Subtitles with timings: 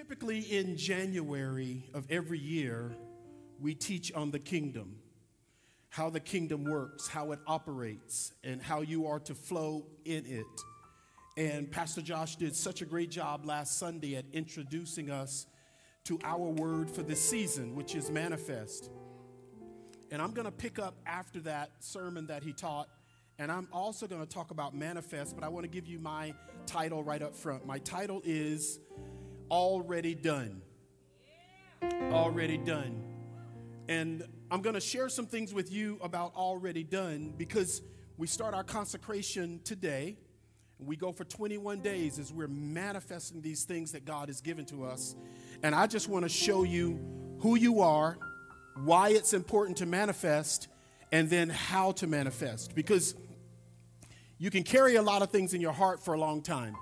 [0.00, 2.96] Typically, in January of every year,
[3.60, 4.96] we teach on the kingdom,
[5.90, 10.46] how the kingdom works, how it operates, and how you are to flow in it.
[11.36, 15.44] And Pastor Josh did such a great job last Sunday at introducing us
[16.04, 18.88] to our word for this season, which is manifest.
[20.10, 22.88] And I'm going to pick up after that sermon that he taught,
[23.38, 26.32] and I'm also going to talk about manifest, but I want to give you my
[26.64, 27.66] title right up front.
[27.66, 28.80] My title is
[29.50, 30.62] already done.
[31.82, 33.02] Already done.
[33.88, 37.82] And I'm going to share some things with you about already done because
[38.16, 40.16] we start our consecration today.
[40.78, 44.84] We go for 21 days as we're manifesting these things that God has given to
[44.84, 45.14] us.
[45.62, 47.00] And I just want to show you
[47.40, 48.18] who you are,
[48.84, 50.68] why it's important to manifest,
[51.12, 52.74] and then how to manifest.
[52.74, 53.14] Because
[54.38, 56.74] you can carry a lot of things in your heart for a long time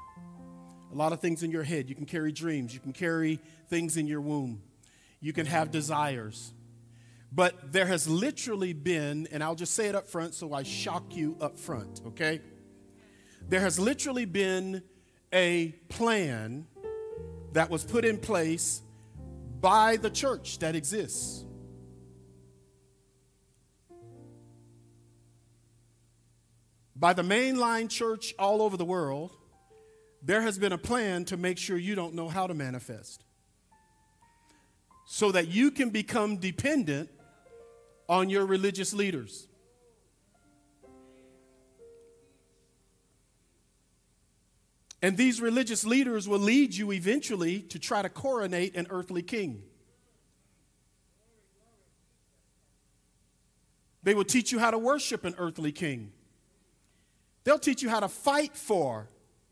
[0.92, 1.88] a lot of things in your head.
[1.88, 4.62] You can carry dreams, you can carry things in your womb,
[5.20, 6.52] you can have desires.
[7.31, 11.14] But there has literally been, and I'll just say it up front so I shock
[11.14, 12.41] you up front, okay?
[13.48, 14.83] There has literally been
[15.33, 16.66] a plan
[17.53, 18.83] that was put in place
[19.61, 21.44] by the church that exists.
[26.97, 29.38] By the mainline church all over the world,
[30.29, 33.25] there has been a plan to make sure you don't know how to manifest.
[35.07, 37.09] So that you can become dependent
[38.11, 39.49] on your religious leaders.
[45.01, 49.62] And these religious leaders will lead you eventually to try to coronate an earthly king.
[54.03, 56.12] They will teach you how to worship an earthly king.
[57.45, 59.09] They'll teach you how to fight for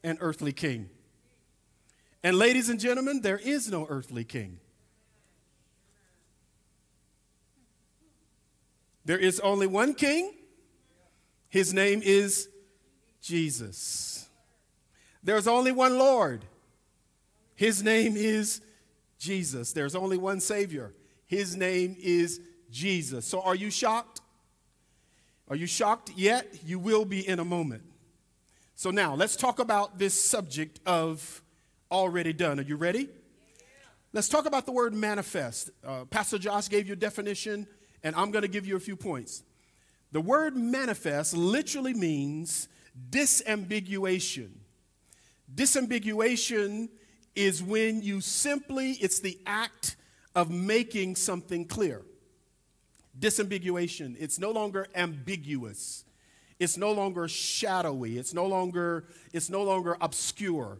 [0.06, 0.88] an earthly king.
[2.22, 4.58] And, ladies and gentlemen, there is no earthly king.
[9.04, 10.32] There is only one king.
[11.48, 12.48] His name is
[13.20, 14.28] Jesus.
[15.22, 16.44] There's only one Lord.
[17.54, 18.60] His name is
[19.18, 19.72] Jesus.
[19.72, 20.92] There's only one Savior.
[21.26, 23.26] His name is Jesus.
[23.26, 24.20] So, are you shocked?
[25.48, 26.46] Are you shocked yet?
[26.64, 27.82] You will be in a moment.
[28.78, 31.42] So now let's talk about this subject of
[31.90, 32.60] already done.
[32.60, 33.08] Are you ready?
[34.12, 35.70] Let's talk about the word manifest.
[35.82, 37.66] Uh, Pastor Josh gave you a definition,
[38.02, 39.42] and I'm going to give you a few points.
[40.12, 42.68] The word manifest literally means
[43.08, 44.50] disambiguation.
[45.54, 46.90] Disambiguation
[47.34, 49.96] is when you simply, it's the act
[50.34, 52.02] of making something clear.
[53.18, 56.04] Disambiguation, it's no longer ambiguous.
[56.58, 58.18] It's no longer shadowy.
[58.18, 60.78] It's no longer, it's no longer obscure.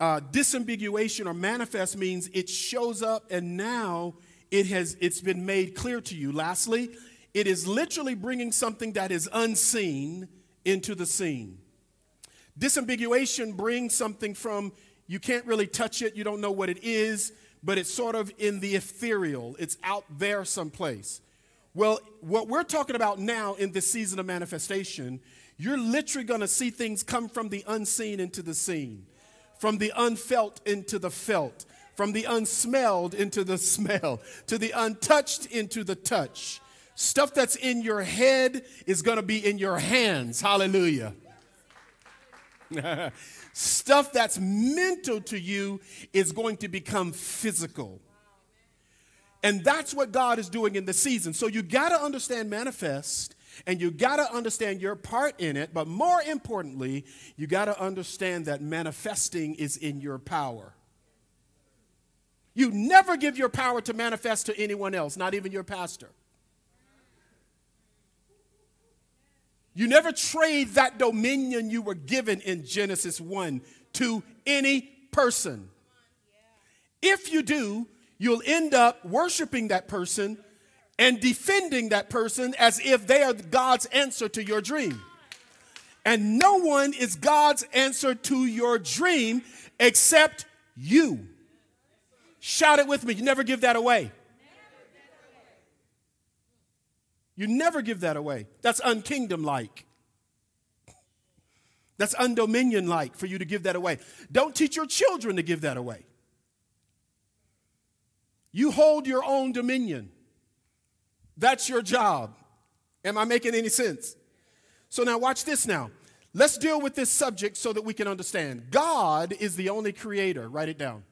[0.00, 4.14] Uh, disambiguation or manifest means it shows up and now
[4.50, 6.32] it has it's been made clear to you.
[6.32, 6.90] Lastly,
[7.32, 10.28] it is literally bringing something that is unseen
[10.64, 11.58] into the scene.
[12.58, 14.72] Disambiguation brings something from
[15.06, 17.32] you can't really touch it, you don't know what it is,
[17.62, 19.56] but it's sort of in the ethereal.
[19.58, 21.20] It's out there someplace.
[21.76, 25.20] Well, what we're talking about now in this season of manifestation,
[25.56, 29.06] you're literally going to see things come from the unseen into the seen,
[29.58, 31.64] from the unfelt into the felt,
[31.96, 36.60] from the unsmelled into the smell, to the untouched into the touch.
[36.94, 40.40] Stuff that's in your head is going to be in your hands.
[40.40, 41.12] Hallelujah.
[43.52, 45.80] Stuff that's mental to you
[46.12, 48.00] is going to become physical.
[49.44, 51.34] And that's what God is doing in the season.
[51.34, 55.74] So you got to understand manifest and you got to understand your part in it.
[55.74, 57.04] But more importantly,
[57.36, 60.72] you got to understand that manifesting is in your power.
[62.54, 66.08] You never give your power to manifest to anyone else, not even your pastor.
[69.74, 73.60] You never trade that dominion you were given in Genesis 1
[73.94, 74.80] to any
[75.10, 75.68] person.
[77.02, 77.88] If you do,
[78.24, 80.38] you'll end up worshiping that person
[80.98, 85.02] and defending that person as if they are God's answer to your dream.
[86.06, 89.42] And no one is God's answer to your dream
[89.78, 91.28] except you.
[92.40, 93.14] Shout it with me.
[93.14, 94.10] You never give that away.
[97.36, 98.46] You never give that away.
[98.62, 99.86] That's unkingdom like.
[101.96, 103.98] That's undominion like for you to give that away.
[104.30, 106.04] Don't teach your children to give that away.
[108.54, 110.10] You hold your own dominion.
[111.36, 112.36] That's your job.
[113.04, 114.14] Am I making any sense?
[114.88, 115.90] So now watch this now.
[116.32, 118.70] Let's deal with this subject so that we can understand.
[118.70, 120.48] God is the only creator.
[120.48, 121.02] Write it down.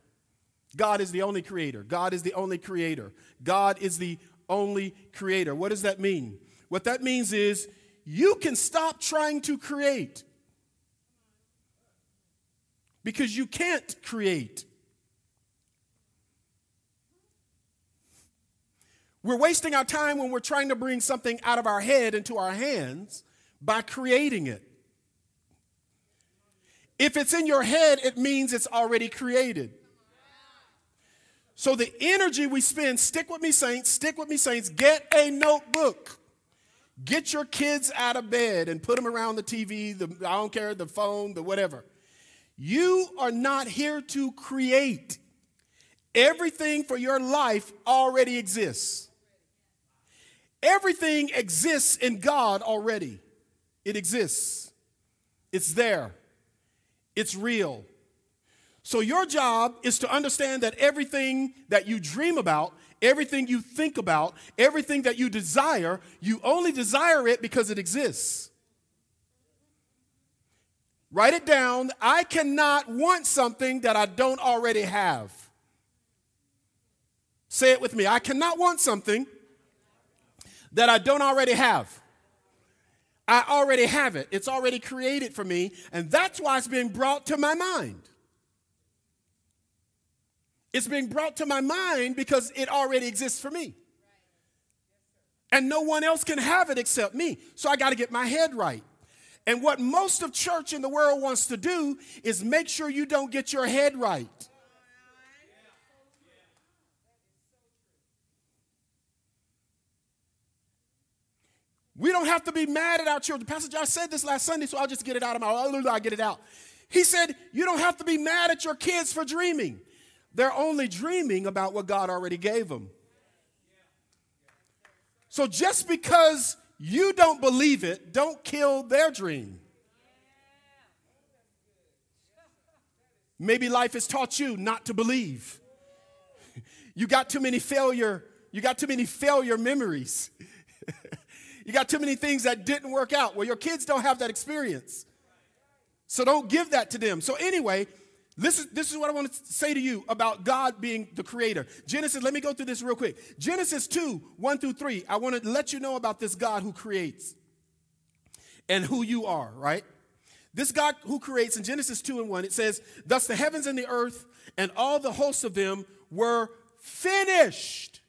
[0.76, 1.82] God is the only creator.
[1.82, 3.12] God is the only creator.
[3.42, 4.18] God is the
[4.48, 5.52] only creator.
[5.52, 6.38] What does that mean?
[6.68, 7.68] What that means is
[8.04, 10.22] you can stop trying to create
[13.02, 14.64] because you can't create.
[19.22, 22.38] We're wasting our time when we're trying to bring something out of our head into
[22.38, 23.22] our hands
[23.60, 24.62] by creating it.
[26.98, 29.72] If it's in your head, it means it's already created.
[31.54, 35.30] So the energy we spend, stick with me, saints, stick with me, saints, get a
[35.30, 36.18] notebook.
[37.04, 40.52] Get your kids out of bed and put them around the TV, the, I don't
[40.52, 41.84] care, the phone, the whatever.
[42.56, 45.18] You are not here to create.
[46.14, 49.08] Everything for your life already exists.
[50.62, 53.20] Everything exists in God already.
[53.84, 54.72] It exists.
[55.50, 56.14] It's there.
[57.16, 57.84] It's real.
[58.84, 63.96] So, your job is to understand that everything that you dream about, everything you think
[63.96, 68.50] about, everything that you desire, you only desire it because it exists.
[71.12, 71.90] Write it down.
[72.00, 75.30] I cannot want something that I don't already have.
[77.48, 78.06] Say it with me.
[78.06, 79.26] I cannot want something
[80.72, 82.00] that I don't already have.
[83.28, 84.28] I already have it.
[84.30, 88.02] It's already created for me, and that's why it's being brought to my mind.
[90.72, 93.74] It's being brought to my mind because it already exists for me.
[95.50, 97.38] And no one else can have it except me.
[97.54, 98.82] So I got to get my head right.
[99.46, 103.04] And what most of church in the world wants to do is make sure you
[103.04, 104.28] don't get your head right.
[112.02, 113.46] We don't have to be mad at our children.
[113.46, 116.00] Pastor Josh said this last Sunday, so I'll just get it out of my I'll
[116.00, 116.40] get it out.
[116.88, 119.80] He said, You don't have to be mad at your kids for dreaming.
[120.34, 122.90] They're only dreaming about what God already gave them.
[125.28, 129.60] So just because you don't believe it, don't kill their dream.
[133.38, 135.60] Maybe life has taught you not to believe.
[136.94, 140.30] You got too many failure, you got too many failure memories.
[141.64, 143.36] You got too many things that didn't work out.
[143.36, 145.06] Well, your kids don't have that experience.
[146.06, 147.20] So don't give that to them.
[147.20, 147.86] So anyway,
[148.36, 151.22] this is, this is what I want to say to you about God being the
[151.22, 151.66] creator.
[151.86, 153.38] Genesis, let me go through this real quick.
[153.38, 155.04] Genesis 2, 1 through 3.
[155.08, 157.34] I want to let you know about this God who creates
[158.68, 159.84] and who you are, right?
[160.54, 163.78] This God who creates in Genesis 2 and 1, it says, Thus the heavens and
[163.78, 164.26] the earth
[164.58, 168.01] and all the hosts of them were finished.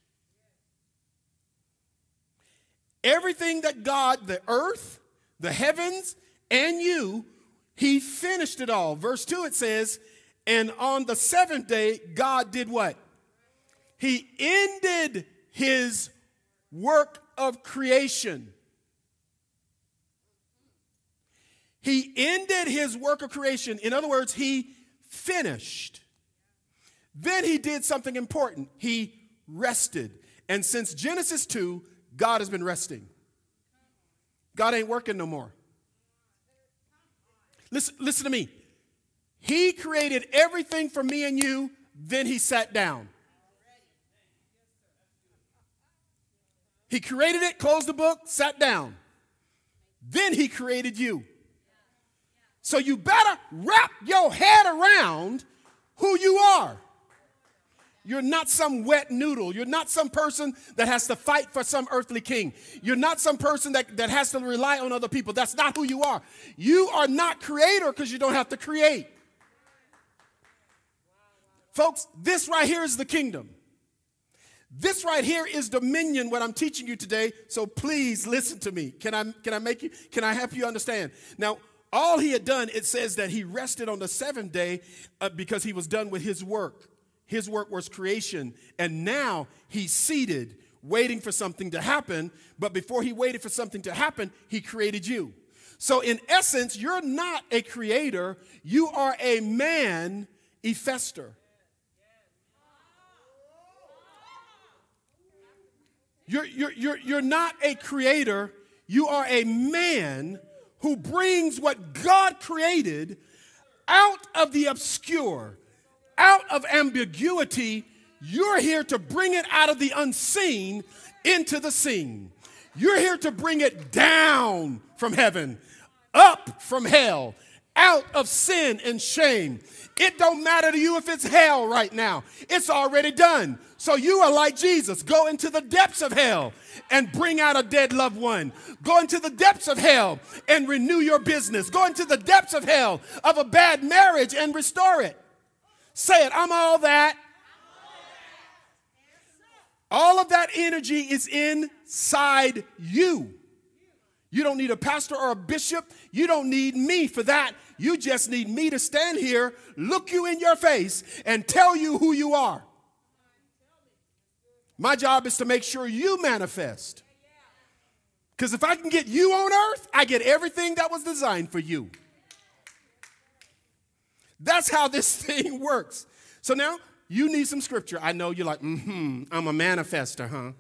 [3.04, 5.00] Everything that God, the earth,
[5.40, 6.16] the heavens,
[6.50, 7.26] and you,
[7.76, 8.96] he finished it all.
[8.96, 10.00] Verse 2, it says,
[10.46, 12.96] and on the seventh day, God did what?
[13.98, 16.10] He ended his
[16.72, 18.54] work of creation.
[21.82, 23.80] He ended his work of creation.
[23.80, 24.70] In other words, he
[25.10, 26.02] finished.
[27.16, 28.70] Then he did something important.
[28.78, 29.14] He
[29.48, 30.12] rested.
[30.50, 31.84] And since Genesis 2,
[32.16, 33.08] God has been resting.
[34.56, 35.52] God ain't working no more.
[37.72, 38.50] Listen, listen to me.
[39.40, 43.10] He created everything for me and you, then he sat down.
[46.88, 48.96] He created it, closed the book, sat down.
[50.08, 51.24] Then he created you.
[52.62, 55.44] So you better wrap your head around
[55.96, 56.80] who you are.
[58.06, 59.56] You're not some wet noodle.
[59.56, 62.54] You're not some person that has to fight for some earthly king.
[62.82, 65.32] You're not some person that, that has to rely on other people.
[65.32, 66.22] That's not who you are.
[66.58, 69.08] You are not creator because you don't have to create.
[71.72, 73.50] Folks, this right here is the kingdom.
[74.70, 77.32] This right here is dominion, what I'm teaching you today.
[77.48, 78.92] So please listen to me.
[78.92, 81.12] Can I, can I make you, can I help you understand?
[81.38, 81.58] Now,
[81.94, 84.82] all he had done, it says that he rested on the seventh day
[85.22, 86.90] uh, because he was done with his work.
[87.34, 88.54] His work was creation.
[88.78, 92.30] And now he's seated, waiting for something to happen.
[92.60, 95.34] But before he waited for something to happen, he created you.
[95.80, 100.28] So, in essence, you're not a creator, you are a man,
[100.64, 101.32] Ephester.
[106.28, 108.54] You're, you're, you're, you're not a creator,
[108.86, 110.40] you are a man
[110.82, 113.18] who brings what God created
[113.88, 115.58] out of the obscure,
[116.18, 117.86] out of ambiguity.
[118.22, 120.84] You're here to bring it out of the unseen
[121.24, 122.32] into the seen.
[122.76, 125.60] You're here to bring it down from heaven,
[126.14, 127.36] up from hell,
[127.76, 129.60] out of sin and shame.
[130.00, 132.24] It don't matter to you if it's hell right now.
[132.50, 133.60] It's already done.
[133.78, 135.04] So you are like Jesus.
[135.04, 136.54] Go into the depths of hell
[136.90, 138.54] and bring out a dead loved one.
[138.82, 141.70] Go into the depths of hell and renew your business.
[141.70, 145.20] Go into the depths of hell of a bad marriage and restore it.
[145.94, 147.18] Say it, I'm all that.
[149.92, 153.36] All of that energy is inside you.
[154.32, 155.92] You don't need a pastor or a bishop.
[156.12, 157.52] You don't need me for that.
[157.78, 162.00] You just need me to stand here, look you in your face, and tell you
[162.00, 162.64] who you are.
[164.80, 167.04] My job is to make sure you manifest.
[168.36, 171.60] Because if I can get you on earth, I get everything that was designed for
[171.60, 171.92] you.
[174.44, 176.06] That's how this thing works.
[176.42, 178.00] So now you need some scripture.
[178.02, 180.52] I know you're like, mm hmm, I'm a manifester, huh?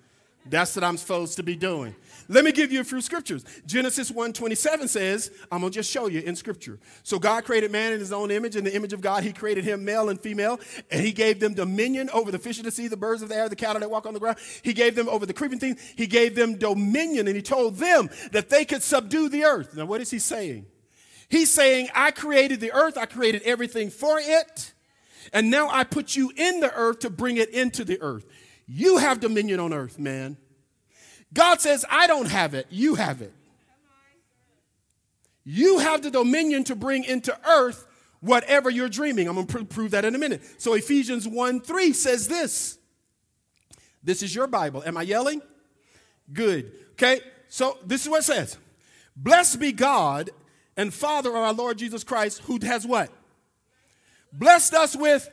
[0.45, 1.95] That's what I'm supposed to be doing.
[2.27, 3.45] Let me give you a few scriptures.
[3.65, 6.79] Genesis 1:27 says, I'm gonna just show you in scripture.
[7.03, 9.63] So God created man in his own image, in the image of God, he created
[9.63, 10.59] him male and female,
[10.91, 13.35] and he gave them dominion over the fish of the sea, the birds of the
[13.35, 14.37] air, the cattle that walk on the ground.
[14.63, 18.09] He gave them over the creeping things, he gave them dominion, and he told them
[18.31, 19.75] that they could subdue the earth.
[19.75, 20.65] Now, what is he saying?
[21.33, 24.71] He's saying, I created the earth, I created everything for it,
[25.33, 28.27] and now I put you in the earth to bring it into the earth.
[28.67, 30.37] You have dominion on earth, man.
[31.33, 33.33] God says, I don't have it, you have it.
[35.43, 37.87] You have the dominion to bring into earth
[38.19, 39.27] whatever you're dreaming.
[39.27, 40.43] I'm going to pr- prove that in a minute.
[40.59, 42.77] So Ephesians 1 3 says this.
[44.03, 44.83] This is your Bible.
[44.85, 45.41] Am I yelling?
[46.31, 46.73] Good.
[46.91, 48.55] Okay, so this is what it says
[49.15, 50.29] Blessed be God
[50.75, 53.09] and Father of our Lord Jesus Christ, who has what?
[54.31, 55.29] Blessed us with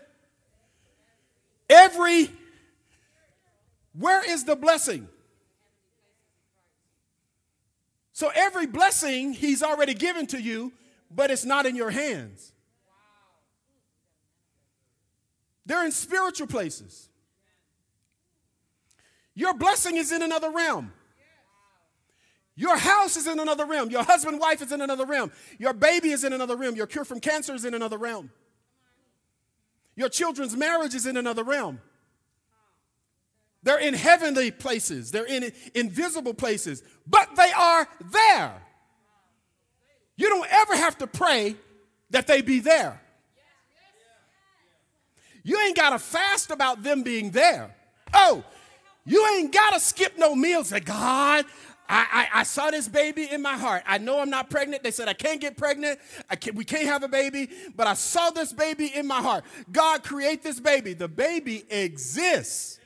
[1.68, 2.30] every.
[3.92, 5.08] Where is the blessing?
[8.12, 10.72] So every blessing he's already given to you,
[11.10, 12.52] but it's not in your hands.
[15.64, 17.08] They're in spiritual places.
[19.34, 20.92] Your blessing is in another realm.
[22.60, 23.88] Your house is in another realm.
[23.88, 25.32] Your husband, wife is in another realm.
[25.58, 26.76] Your baby is in another realm.
[26.76, 28.30] Your cure from cancer is in another realm.
[29.96, 31.80] Your children's marriage is in another realm.
[33.62, 38.52] They're in heavenly places, they're in invisible places, but they are there.
[40.16, 41.56] You don't ever have to pray
[42.10, 43.00] that they be there.
[45.44, 47.74] You ain't got to fast about them being there.
[48.12, 48.44] Oh,
[49.06, 50.68] you ain't got to skip no meals.
[50.68, 51.46] Say, God,
[51.90, 53.82] I, I, I, saw this baby in my heart.
[53.84, 54.84] I know I'm not pregnant.
[54.84, 55.98] They said I can't get pregnant.
[56.38, 59.42] Can't, we can't have a baby, but I saw this baby in my heart.
[59.72, 60.94] God, create this baby.
[60.94, 62.78] The baby exists.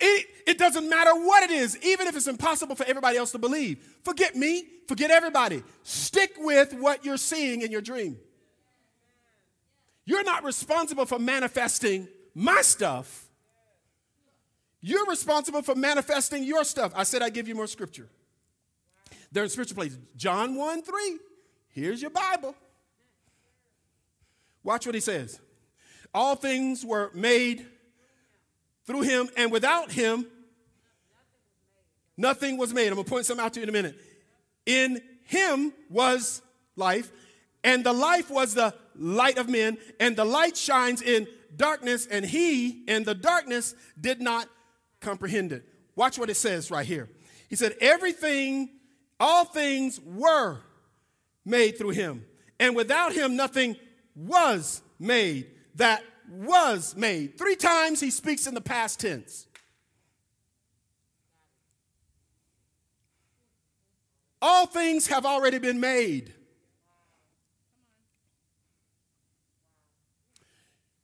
[0.00, 3.38] It, it doesn't matter what it is, even if it's impossible for everybody else to
[3.38, 3.78] believe.
[4.02, 5.62] Forget me, forget everybody.
[5.84, 8.18] Stick with what you're seeing in your dream.
[10.04, 13.25] You're not responsible for manifesting my stuff.
[14.80, 16.92] You're responsible for manifesting your stuff.
[16.94, 18.08] I said I'd give you more scripture.
[19.32, 19.98] They're in spiritual places.
[20.16, 21.18] John 1 3.
[21.68, 22.54] Here's your Bible.
[24.62, 25.40] Watch what he says.
[26.14, 27.66] All things were made
[28.84, 30.26] through him, and without him,
[32.16, 32.88] nothing was made.
[32.88, 33.96] I'm going to point some out to you in a minute.
[34.64, 36.40] In him was
[36.76, 37.12] life,
[37.62, 42.24] and the life was the light of men, and the light shines in darkness, and
[42.24, 44.48] he in the darkness did not
[45.06, 45.64] comprehend it.
[45.94, 47.08] Watch what it says right here.
[47.48, 48.70] He said, Everything,
[49.20, 50.58] all things were
[51.44, 52.24] made through him,
[52.58, 53.76] and without him, nothing
[54.16, 55.46] was made
[55.76, 57.38] that was made.
[57.38, 59.46] Three times he speaks in the past tense.
[64.42, 66.34] All things have already been made.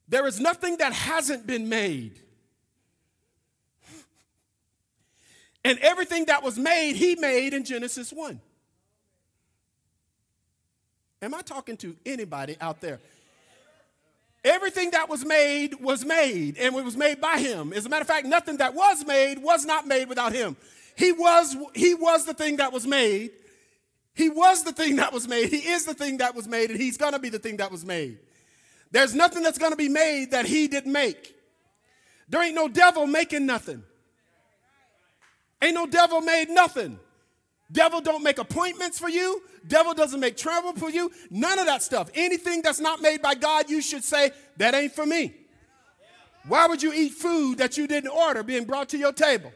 [0.09, 2.21] There is nothing that hasn't been made.
[5.65, 8.41] And everything that was made, he made in Genesis 1.
[11.23, 12.99] Am I talking to anybody out there?
[14.45, 17.73] Everything that was made was made, and it was made by him.
[17.73, 20.57] As a matter of fact, nothing that was made was not made without him.
[20.97, 23.31] He was, he was the thing that was made.
[24.15, 25.49] He was the thing that was made.
[25.49, 27.85] He is the thing that was made, and he's gonna be the thing that was
[27.85, 28.19] made.
[28.91, 31.37] There's nothing that's gonna be made that he didn't make.
[32.29, 33.85] There ain't no devil making nothing.
[35.63, 36.99] Ain't no devil made nothing.
[37.71, 39.43] Devil don't make appointments for you.
[39.67, 41.11] Devil doesn't make travel for you.
[41.31, 42.11] None of that stuff.
[42.15, 45.33] Anything that's not made by God, you should say, that ain't for me.
[46.47, 49.53] Why would you eat food that you didn't order being brought to your table?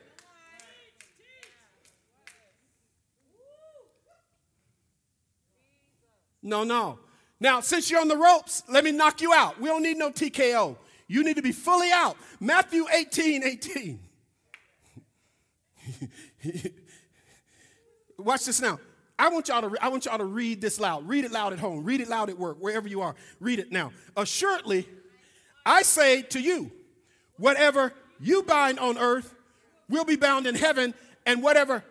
[6.40, 7.00] No, no.
[7.40, 9.60] Now, since you're on the ropes, let me knock you out.
[9.60, 10.76] We don't need no TKO.
[11.08, 12.16] You need to be fully out.
[12.38, 14.05] Matthew 18 18.
[18.18, 18.78] Watch this now.
[19.18, 21.08] I want y'all to I want y'all to read this loud.
[21.08, 21.84] Read it loud at home.
[21.84, 23.14] Read it loud at work, wherever you are.
[23.40, 23.92] Read it now.
[24.16, 24.86] Assuredly,
[25.64, 26.70] I say to you,
[27.38, 29.34] whatever you bind on earth
[29.88, 31.82] will be bound in heaven, and whatever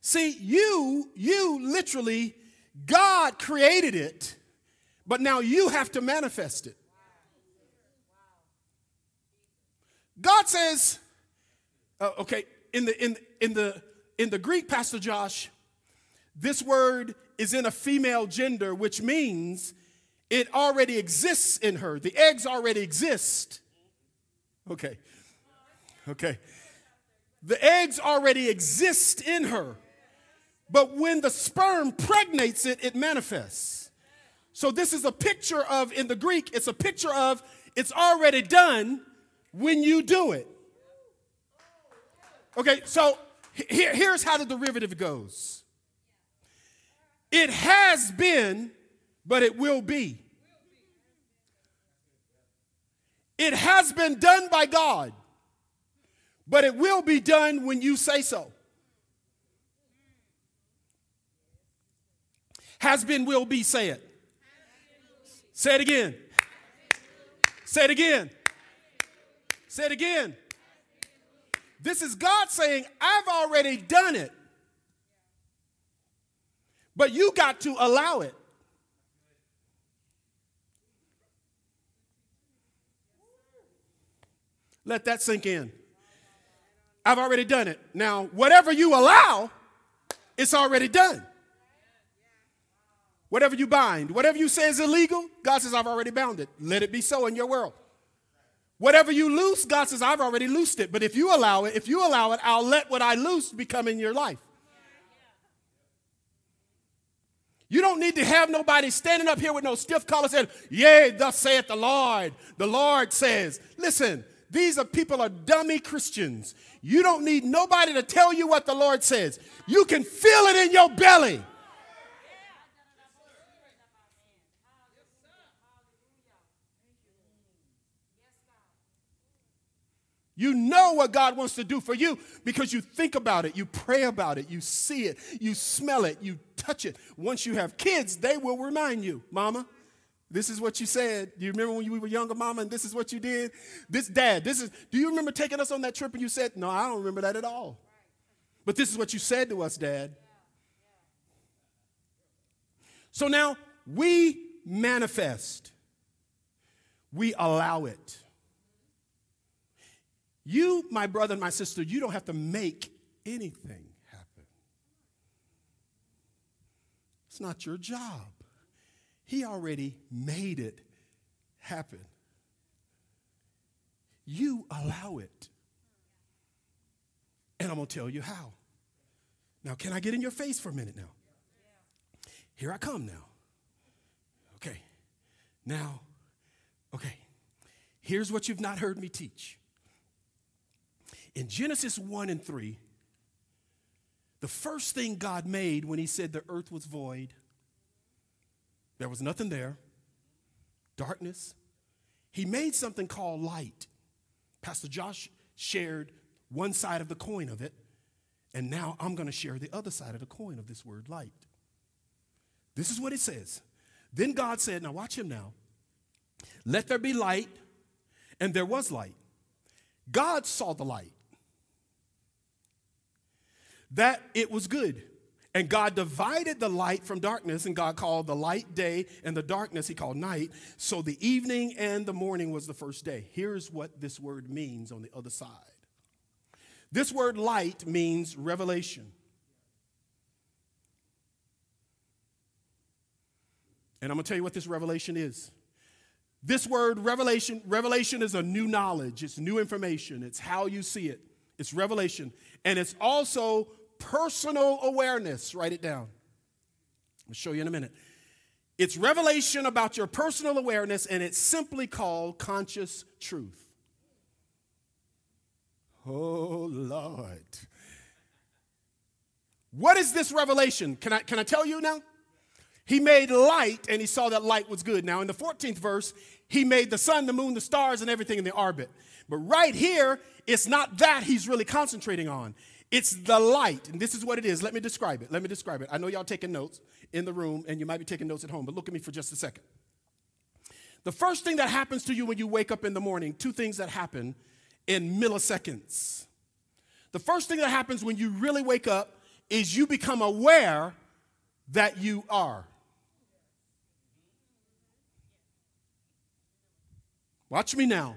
[0.00, 2.34] See, you, you literally,
[2.86, 4.34] God created it,
[5.06, 6.76] but now you have to manifest it.
[10.20, 10.98] God says,
[12.00, 13.82] uh, okay, in the, in, in, the,
[14.18, 15.50] in the Greek, Pastor Josh,
[16.34, 19.74] this word is in a female gender, which means
[20.30, 21.98] it already exists in her.
[21.98, 23.60] The eggs already exist.
[24.70, 24.98] Okay.
[26.08, 26.38] Okay.
[27.42, 29.76] The eggs already exist in her.
[30.70, 33.90] But when the sperm pregnates it, it manifests.
[34.52, 37.42] So this is a picture of, in the Greek, it's a picture of
[37.76, 39.00] it's already done
[39.52, 40.46] when you do it.
[42.56, 43.16] Okay, so
[43.52, 45.64] here, here's how the derivative goes
[47.30, 48.72] it has been,
[49.24, 50.18] but it will be.
[53.38, 55.12] It has been done by God,
[56.46, 58.52] but it will be done when you say so.
[62.80, 64.06] Has been, will be, say it.
[65.52, 66.14] Say it again.
[67.64, 68.30] Say it again.
[69.68, 70.36] Say it again.
[71.82, 74.32] This is God saying, I've already done it.
[76.94, 78.34] But you got to allow it.
[84.84, 85.72] Let that sink in.
[87.04, 87.80] I've already done it.
[87.94, 89.50] Now, whatever you allow,
[90.36, 91.24] it's already done.
[93.30, 96.48] Whatever you bind, whatever you say is illegal, God says, I've already bound it.
[96.58, 97.72] Let it be so in your world.
[98.80, 100.90] Whatever you loose, God says, I've already loosed it.
[100.90, 103.86] But if you allow it, if you allow it, I'll let what I loose become
[103.86, 104.38] in your life.
[107.68, 111.10] You don't need to have nobody standing up here with no stiff collar saying, Yea,
[111.10, 112.32] thus saith the Lord.
[112.56, 116.54] The Lord says, Listen, these are people are dummy Christians.
[116.80, 119.38] You don't need nobody to tell you what the Lord says.
[119.66, 121.42] You can feel it in your belly.
[130.40, 133.66] You know what God wants to do for you because you think about it, you
[133.66, 136.96] pray about it, you see it, you smell it, you touch it.
[137.18, 139.66] Once you have kids, they will remind you, Mama,
[140.30, 141.32] this is what you said.
[141.38, 143.50] Do you remember when you were younger, Mama, and this is what you did?
[143.90, 146.56] This, Dad, this is, do you remember taking us on that trip and you said,
[146.56, 147.78] No, I don't remember that at all.
[148.64, 150.16] But this is what you said to us, Dad.
[153.10, 155.72] So now we manifest,
[157.12, 158.19] we allow it.
[160.50, 162.92] You, my brother and my sister, you don't have to make
[163.24, 164.42] anything happen.
[167.28, 168.32] It's not your job.
[169.26, 170.80] He already made it
[171.60, 172.00] happen.
[174.24, 175.48] You allow it.
[177.60, 178.54] And I'm going to tell you how.
[179.62, 181.12] Now, can I get in your face for a minute now?
[182.56, 183.26] Here I come now.
[184.56, 184.80] Okay.
[185.64, 186.00] Now,
[186.92, 187.18] okay.
[188.00, 189.59] Here's what you've not heard me teach.
[191.34, 192.78] In Genesis 1 and 3,
[194.40, 197.34] the first thing God made when He said the earth was void,
[198.98, 199.78] there was nothing there,
[200.96, 201.54] darkness.
[202.30, 203.86] He made something called light.
[204.60, 206.12] Pastor Josh shared
[206.50, 207.72] one side of the coin of it,
[208.52, 211.08] and now I'm going to share the other side of the coin of this word
[211.08, 211.32] light.
[212.74, 213.62] This is what it says.
[214.12, 215.52] Then God said, Now watch him now.
[216.64, 217.48] Let there be light,
[218.38, 219.14] and there was light.
[220.10, 221.12] God saw the light
[223.92, 225.02] that it was good.
[225.52, 229.42] And God divided the light from darkness, and God called the light day and the
[229.42, 230.52] darkness he called night.
[230.76, 233.26] So the evening and the morning was the first day.
[233.32, 235.48] Here's what this word means on the other side
[236.92, 239.12] this word light means revelation.
[244.02, 245.50] And I'm going to tell you what this revelation is.
[246.42, 251.08] This word revelation, revelation is a new knowledge, it's new information, it's how you see
[251.08, 251.20] it.
[251.58, 252.32] It's revelation.
[252.64, 253.68] And it's also
[254.00, 255.54] personal awareness.
[255.54, 256.08] Write it down.
[257.28, 257.94] I'll show you in a minute.
[258.76, 263.60] It's revelation about your personal awareness, and it's simply called conscious truth.
[266.06, 267.44] Oh, Lord.
[269.72, 270.96] What is this revelation?
[270.96, 272.00] Can I, can I tell you now?
[272.84, 275.04] He made light and he saw that light was good.
[275.04, 276.12] Now, in the 14th verse,
[276.48, 278.90] he made the sun, the moon, the stars, and everything in the orbit.
[279.28, 282.56] But right here, it's not that he's really concentrating on.
[282.90, 283.88] It's the light.
[283.88, 284.62] And this is what it is.
[284.62, 285.30] Let me describe it.
[285.30, 285.88] Let me describe it.
[285.92, 286.80] I know y'all taking notes
[287.12, 289.00] in the room and you might be taking notes at home, but look at me
[289.00, 289.62] for just a second.
[291.04, 293.52] The first thing that happens to you when you wake up in the morning, two
[293.52, 294.34] things that happen
[294.86, 296.26] in milliseconds.
[297.12, 300.94] The first thing that happens when you really wake up is you become aware
[301.72, 302.64] that you are.
[307.48, 308.16] Watch me now.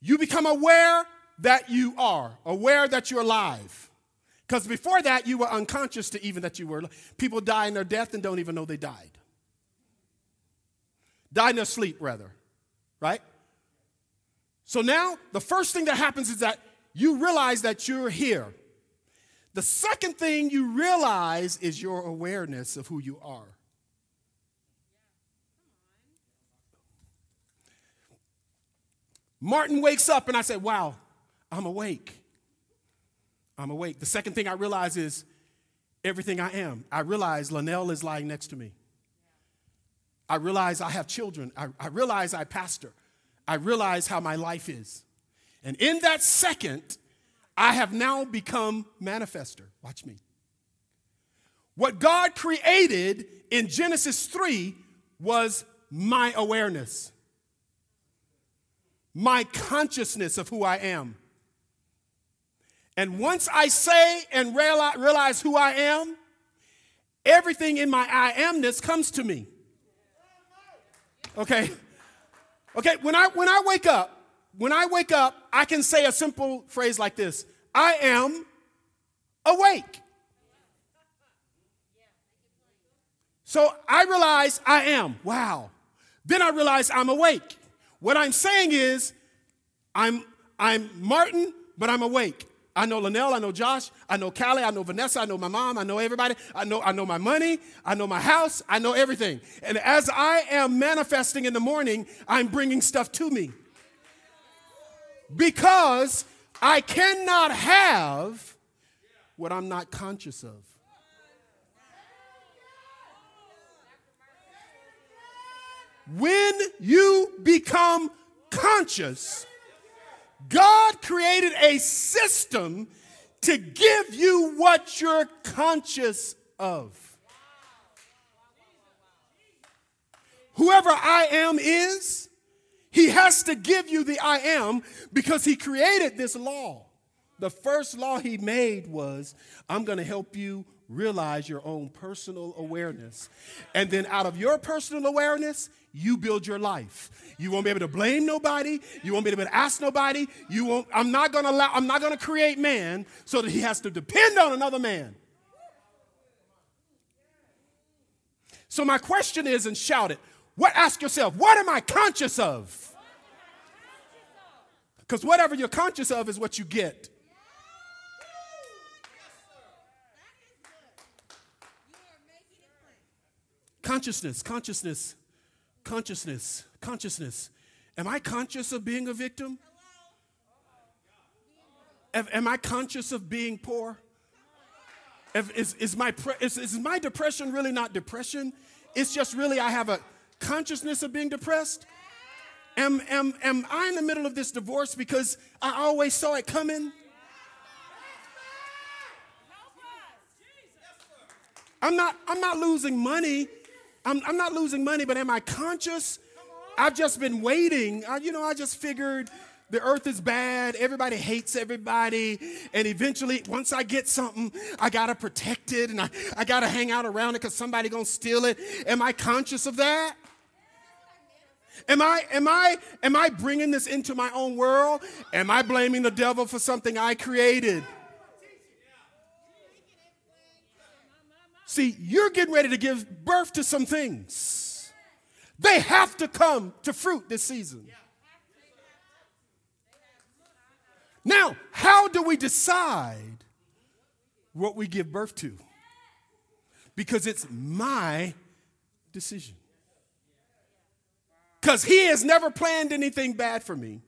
[0.00, 1.04] You become aware
[1.38, 3.90] that you are, aware that you're alive.
[4.46, 6.82] Because before that, you were unconscious to even that you were.
[7.16, 9.10] People die in their death and don't even know they died.
[11.32, 12.32] Die in their sleep, rather.
[13.00, 13.20] Right?
[14.64, 16.58] So now, the first thing that happens is that
[16.94, 18.54] you realize that you're here.
[19.54, 23.58] The second thing you realize is your awareness of who you are.
[29.40, 30.96] Martin wakes up and I say, Wow,
[31.50, 32.22] I'm awake.
[33.56, 33.98] I'm awake.
[33.98, 35.24] The second thing I realize is
[36.04, 36.84] everything I am.
[36.92, 38.72] I realize Linnell is lying next to me.
[40.28, 41.50] I realize I have children.
[41.56, 42.92] I, I realize I pastor.
[43.46, 45.04] I realize how my life is.
[45.64, 46.98] And in that second,
[47.56, 49.64] I have now become manifester.
[49.82, 50.20] Watch me.
[51.74, 54.74] What God created in Genesis 3
[55.20, 57.12] was my awareness,
[59.14, 61.16] my consciousness of who I am.
[62.98, 66.16] And once I say and realize who I am,
[67.24, 69.46] everything in my I amness comes to me.
[71.36, 71.70] Okay?
[72.74, 74.20] Okay, when I when I wake up,
[74.56, 77.46] when I wake up, I can say a simple phrase like this.
[77.72, 78.44] I am
[79.46, 80.00] awake.
[83.44, 85.20] So I realize I am.
[85.22, 85.70] Wow.
[86.26, 87.58] Then I realize I'm awake.
[88.00, 89.12] What I'm saying is
[89.94, 90.24] I'm
[90.58, 92.47] I'm Martin, but I'm awake.
[92.78, 95.48] I know Linnell, I know Josh, I know Callie, I know Vanessa, I know my
[95.48, 96.36] mom, I know everybody.
[96.54, 99.40] I know, I know my money, I know my house, I know everything.
[99.64, 103.50] And as I am manifesting in the morning, I'm bringing stuff to me.
[105.34, 106.24] Because
[106.62, 108.54] I cannot have
[109.34, 110.64] what I'm not conscious of.
[116.16, 118.12] When you become
[118.50, 119.47] conscious,
[120.48, 122.88] God created a system
[123.42, 127.16] to give you what you're conscious of.
[130.54, 132.28] Whoever I am is,
[132.90, 134.82] he has to give you the I am
[135.12, 136.86] because he created this law.
[137.38, 139.36] The first law he made was
[139.68, 143.28] I'm going to help you realize your own personal awareness.
[143.74, 147.10] And then out of your personal awareness, you build your life.
[147.38, 148.78] You won't be able to blame nobody.
[149.02, 150.26] You won't be able to ask nobody.
[150.48, 153.80] You won't, I'm not gonna allow, I'm not gonna create man so that he has
[153.80, 155.14] to depend on another man.
[158.68, 160.18] So my question is, and shout it,
[160.54, 162.94] what ask yourself, what am I conscious of?
[164.98, 167.08] Because whatever you're conscious of is what you get.
[173.82, 175.14] Consciousness, consciousness
[175.88, 177.48] Consciousness, consciousness.
[177.96, 179.58] Am I conscious of being a victim?
[182.12, 183.98] Am I conscious of being poor?
[185.34, 188.52] Is, is, my, is, is my depression really not depression?
[188.94, 189.98] It's just really I have a
[190.40, 191.86] consciousness of being depressed?
[192.76, 196.46] Am, am, am I in the middle of this divorce because I always saw it
[196.46, 196.92] coming?
[201.80, 203.48] I'm not, I'm not losing money
[204.08, 206.18] I'm, I'm not losing money, but am I conscious?
[206.78, 208.04] I've just been waiting.
[208.08, 209.28] I, you know, I just figured
[209.68, 212.38] the earth is bad, everybody hates everybody,
[212.72, 216.90] and eventually, once I get something, I gotta protect it and I, I gotta hang
[216.90, 218.56] out around it because somebody gonna steal it.
[218.86, 220.14] Am I conscious of that?
[221.86, 225.02] Am I, am, I, am I bringing this into my own world?
[225.34, 227.84] Am I blaming the devil for something I created?
[231.68, 234.90] See, you're getting ready to give birth to some things.
[235.58, 237.86] They have to come to fruit this season.
[241.26, 243.44] Now, how do we decide
[244.54, 245.58] what we give birth to?
[246.96, 248.32] Because it's my
[249.12, 249.56] decision.
[251.60, 254.00] Because he has never planned anything bad for me.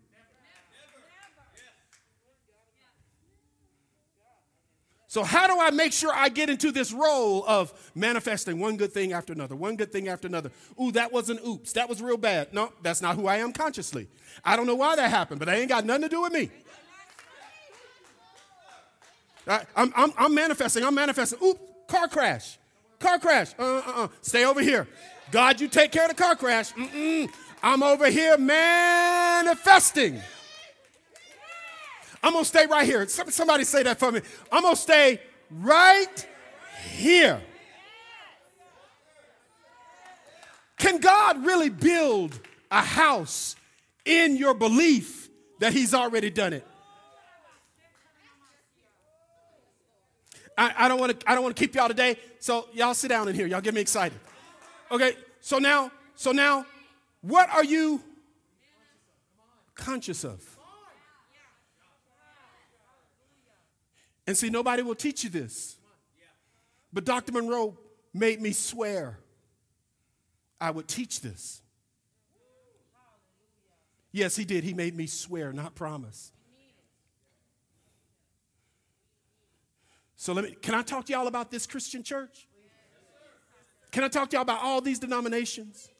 [5.10, 8.92] So, how do I make sure I get into this role of manifesting one good
[8.92, 10.52] thing after another, one good thing after another?
[10.80, 11.72] Ooh, that was an oops.
[11.72, 12.54] That was real bad.
[12.54, 14.06] No, that's not who I am consciously.
[14.44, 16.48] I don't know why that happened, but that ain't got nothing to do with me.
[19.48, 20.84] I, am I'm, I'm manifesting.
[20.84, 21.40] I'm manifesting.
[21.42, 22.56] Oop, car crash.
[23.00, 23.52] Car crash.
[23.58, 24.08] Uh, uh, uh.
[24.22, 24.86] Stay over here.
[25.32, 26.72] God, you take care of the car crash.
[26.74, 27.28] Mm-mm.
[27.64, 30.22] I'm over here manifesting.
[32.22, 33.06] I'm going to stay right here.
[33.08, 34.20] Somebody say that for me.
[34.52, 36.28] I'm going to stay right
[36.92, 37.40] here.
[40.76, 42.38] Can God really build
[42.70, 43.56] a house
[44.04, 45.28] in your belief
[45.58, 46.66] that He's already done it?
[50.56, 51.30] I, don't want to.
[51.30, 52.18] I don't want to keep y'all today.
[52.38, 53.46] So y'all sit down in here.
[53.46, 54.18] Y'all get me excited.
[54.90, 55.16] Okay.
[55.40, 56.66] So now, so now,
[57.22, 58.02] what are you
[59.74, 60.58] conscious of?
[64.30, 65.76] And see, nobody will teach you this.
[66.92, 67.32] But Dr.
[67.32, 67.76] Munroe
[68.14, 69.18] made me swear
[70.60, 71.62] I would teach this.
[74.12, 74.62] Yes, he did.
[74.62, 76.30] He made me swear, not promise.
[80.14, 82.46] So let me can I talk to y'all about this Christian church?
[83.90, 85.90] Can I talk to y'all about all these denominations?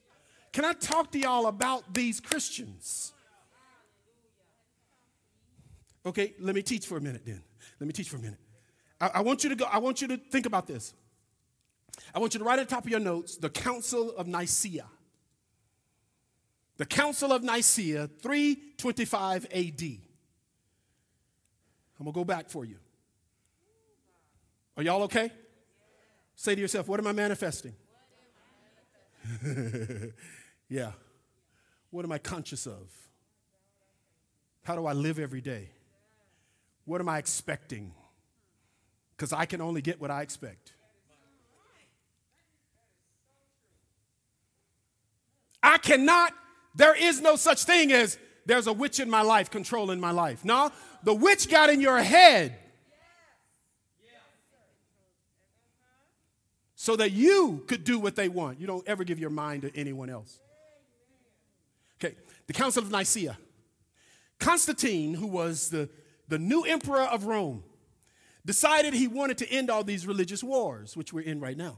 [0.53, 3.11] Can I talk to y'all about these Christians?
[6.05, 7.43] Okay, let me teach for a minute then.
[7.81, 8.37] Let me teach for a minute.
[9.01, 10.93] I, I, want you to go, I want you to think about this.
[12.13, 14.85] I want you to write at the top of your notes the Council of Nicaea.
[16.77, 19.81] The Council of Nicaea, 325 AD.
[19.81, 19.99] I'm
[22.05, 22.77] gonna go back for you.
[24.77, 25.31] Are y'all okay?
[26.35, 27.73] Say to yourself, what am I manifesting?
[30.69, 30.91] yeah.
[31.89, 32.91] What am I conscious of?
[34.63, 35.69] How do I live every day?
[36.91, 37.93] What am I expecting?
[39.15, 40.73] Because I can only get what I expect.
[45.63, 46.33] I cannot,
[46.75, 50.43] there is no such thing as there's a witch in my life controlling my life.
[50.43, 50.69] No,
[51.01, 52.57] the witch got in your head
[56.75, 58.59] so that you could do what they want.
[58.59, 60.39] You don't ever give your mind to anyone else.
[62.03, 63.37] Okay, the Council of Nicaea.
[64.39, 65.87] Constantine, who was the
[66.31, 67.61] the new emperor of Rome,
[68.45, 71.77] decided he wanted to end all these religious wars, which we're in right now.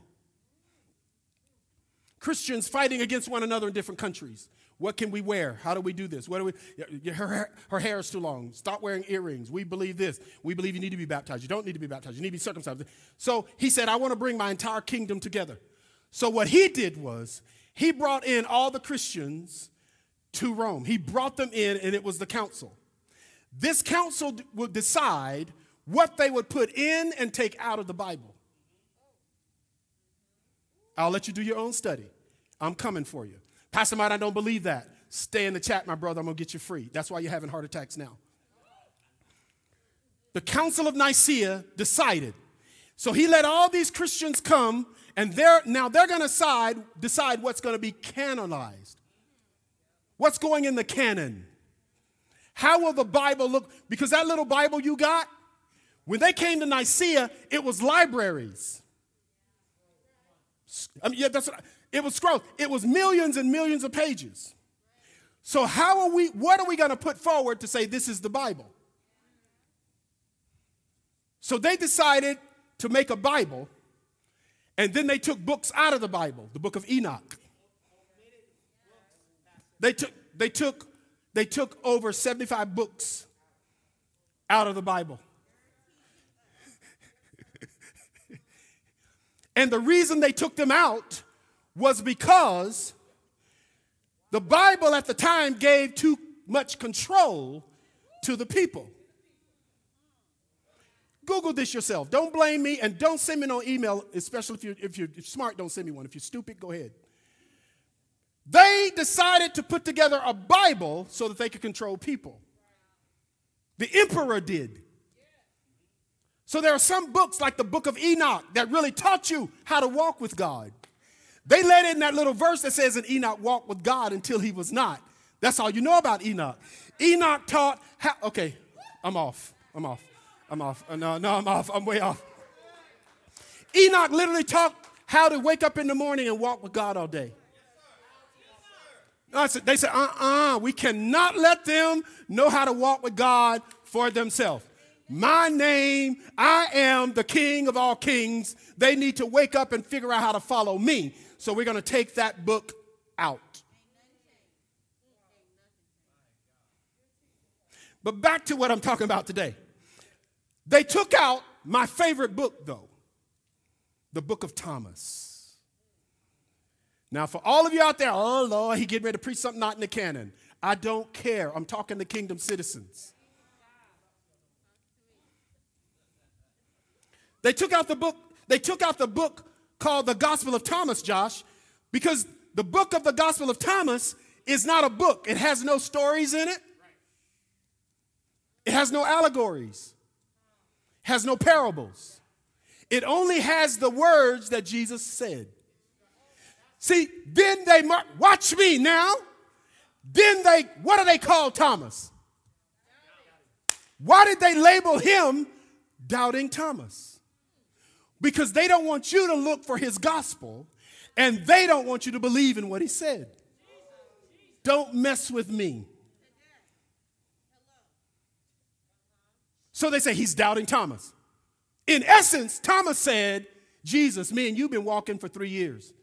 [2.20, 4.48] Christians fighting against one another in different countries.
[4.78, 5.60] What can we wear?
[5.64, 6.30] How do we do this?
[6.30, 7.12] What do we?
[7.12, 8.54] Her, her hair is too long.
[8.54, 9.50] Stop wearing earrings.
[9.50, 10.20] We believe this.
[10.44, 11.42] We believe you need to be baptized.
[11.42, 12.16] You don't need to be baptized.
[12.16, 12.84] You need to be circumcised.
[13.18, 15.60] So he said, I want to bring my entire kingdom together.
[16.12, 17.42] So what he did was
[17.74, 19.72] he brought in all the Christians
[20.34, 20.86] to Rome.
[20.86, 22.78] He brought them in, and it was the council.
[23.58, 25.54] This council would decide
[25.86, 28.34] what they would put in and take out of the Bible.
[30.98, 32.06] I'll let you do your own study.
[32.62, 33.36] I'm coming for you.
[33.72, 34.88] Pastor Mike, I don't believe that.
[35.10, 36.20] Stay in the chat, my brother.
[36.20, 36.90] I'm going to get you free.
[36.94, 38.18] That's why you're having heart attacks now.
[40.34, 42.34] The Council of Nicaea decided.
[42.96, 47.42] So he let all these Christians come, and they're, now they're going to decide, decide
[47.42, 49.00] what's going to be canonized.
[50.18, 51.46] What's going in the canon?
[52.54, 53.72] How will the Bible look?
[53.90, 55.28] Because that little Bible you got,
[56.06, 58.82] when they came to Nicaea, it was libraries.
[61.02, 62.42] I mean, yeah, that's what, it was scrolls.
[62.58, 64.56] It was millions and millions of pages.
[65.44, 66.30] So how are we?
[66.30, 68.70] What are we going to put forward to say this is the Bible?
[71.42, 72.38] So they decided
[72.80, 73.68] to make a Bible,
[74.78, 76.50] and then they took books out of the Bible.
[76.54, 77.38] The book of Enoch.
[79.80, 80.88] They took they took
[81.34, 83.26] they took over 75 books
[84.50, 85.20] out of the Bible.
[89.56, 91.24] and the reason they took them out
[91.76, 92.94] was because
[94.32, 96.18] the Bible at the time gave too
[96.48, 97.66] much control
[98.24, 98.90] to the people.
[101.26, 102.10] Google this yourself.
[102.10, 105.58] Don't blame me and don't send me no email, especially if you're, if you're smart,
[105.58, 106.06] don't send me one.
[106.06, 106.92] If you're stupid, go ahead.
[108.46, 112.40] They decided to put together a Bible so that they could control people.
[113.78, 114.82] The emperor did.
[116.46, 119.80] So there are some books, like the book of Enoch, that really taught you how
[119.80, 120.72] to walk with God.
[121.46, 124.52] They let in that little verse that says that Enoch walked with God until he
[124.52, 125.02] was not.
[125.40, 126.58] That's all you know about Enoch.
[127.02, 128.56] Enoch taught how, okay,
[129.04, 129.54] I'm off.
[129.74, 130.04] I'm off.
[130.50, 130.84] I'm off.
[130.88, 131.70] Uh, no, no, I'm off.
[131.74, 132.22] I'm way off.
[133.76, 134.76] Enoch literally taught
[135.06, 137.32] how to wake up in the morning and walk with God all day.
[139.34, 143.62] They said, uh uh-uh, uh, we cannot let them know how to walk with God
[143.84, 144.66] for themselves.
[145.10, 148.56] My name, I am the King of all kings.
[148.78, 151.16] They need to wake up and figure out how to follow me.
[151.38, 152.72] So we're going to take that book
[153.18, 153.40] out.
[158.04, 159.56] But back to what I'm talking about today.
[160.68, 162.88] They took out my favorite book, though
[164.14, 165.33] the book of Thomas.
[167.14, 169.60] Now, for all of you out there, oh Lord, he getting ready to preach something
[169.60, 170.34] not in the canon.
[170.64, 171.56] I don't care.
[171.56, 173.14] I'm talking to kingdom citizens.
[177.44, 178.16] They took out the book,
[178.48, 179.46] they took out the book
[179.78, 181.44] called the Gospel of Thomas, Josh,
[181.92, 184.16] because the book of the Gospel of Thomas
[184.48, 185.28] is not a book.
[185.30, 186.60] It has no stories in it.
[188.66, 189.94] It has no allegories.
[191.04, 192.22] Has no parables.
[192.90, 195.53] It only has the words that Jesus said.
[196.84, 199.16] See, then they mark, watch me now.
[200.04, 202.12] Then they, what do they call Thomas?
[204.00, 205.48] Why did they label him
[206.06, 207.22] doubting Thomas?
[208.20, 210.68] Because they don't want you to look for his gospel
[211.16, 213.28] and they don't want you to believe in what he said.
[214.66, 215.86] Don't mess with me.
[219.72, 221.14] So they say he's doubting Thomas.
[221.88, 223.48] In essence, Thomas said,
[223.86, 225.94] Jesus, me and you've been walking for three years.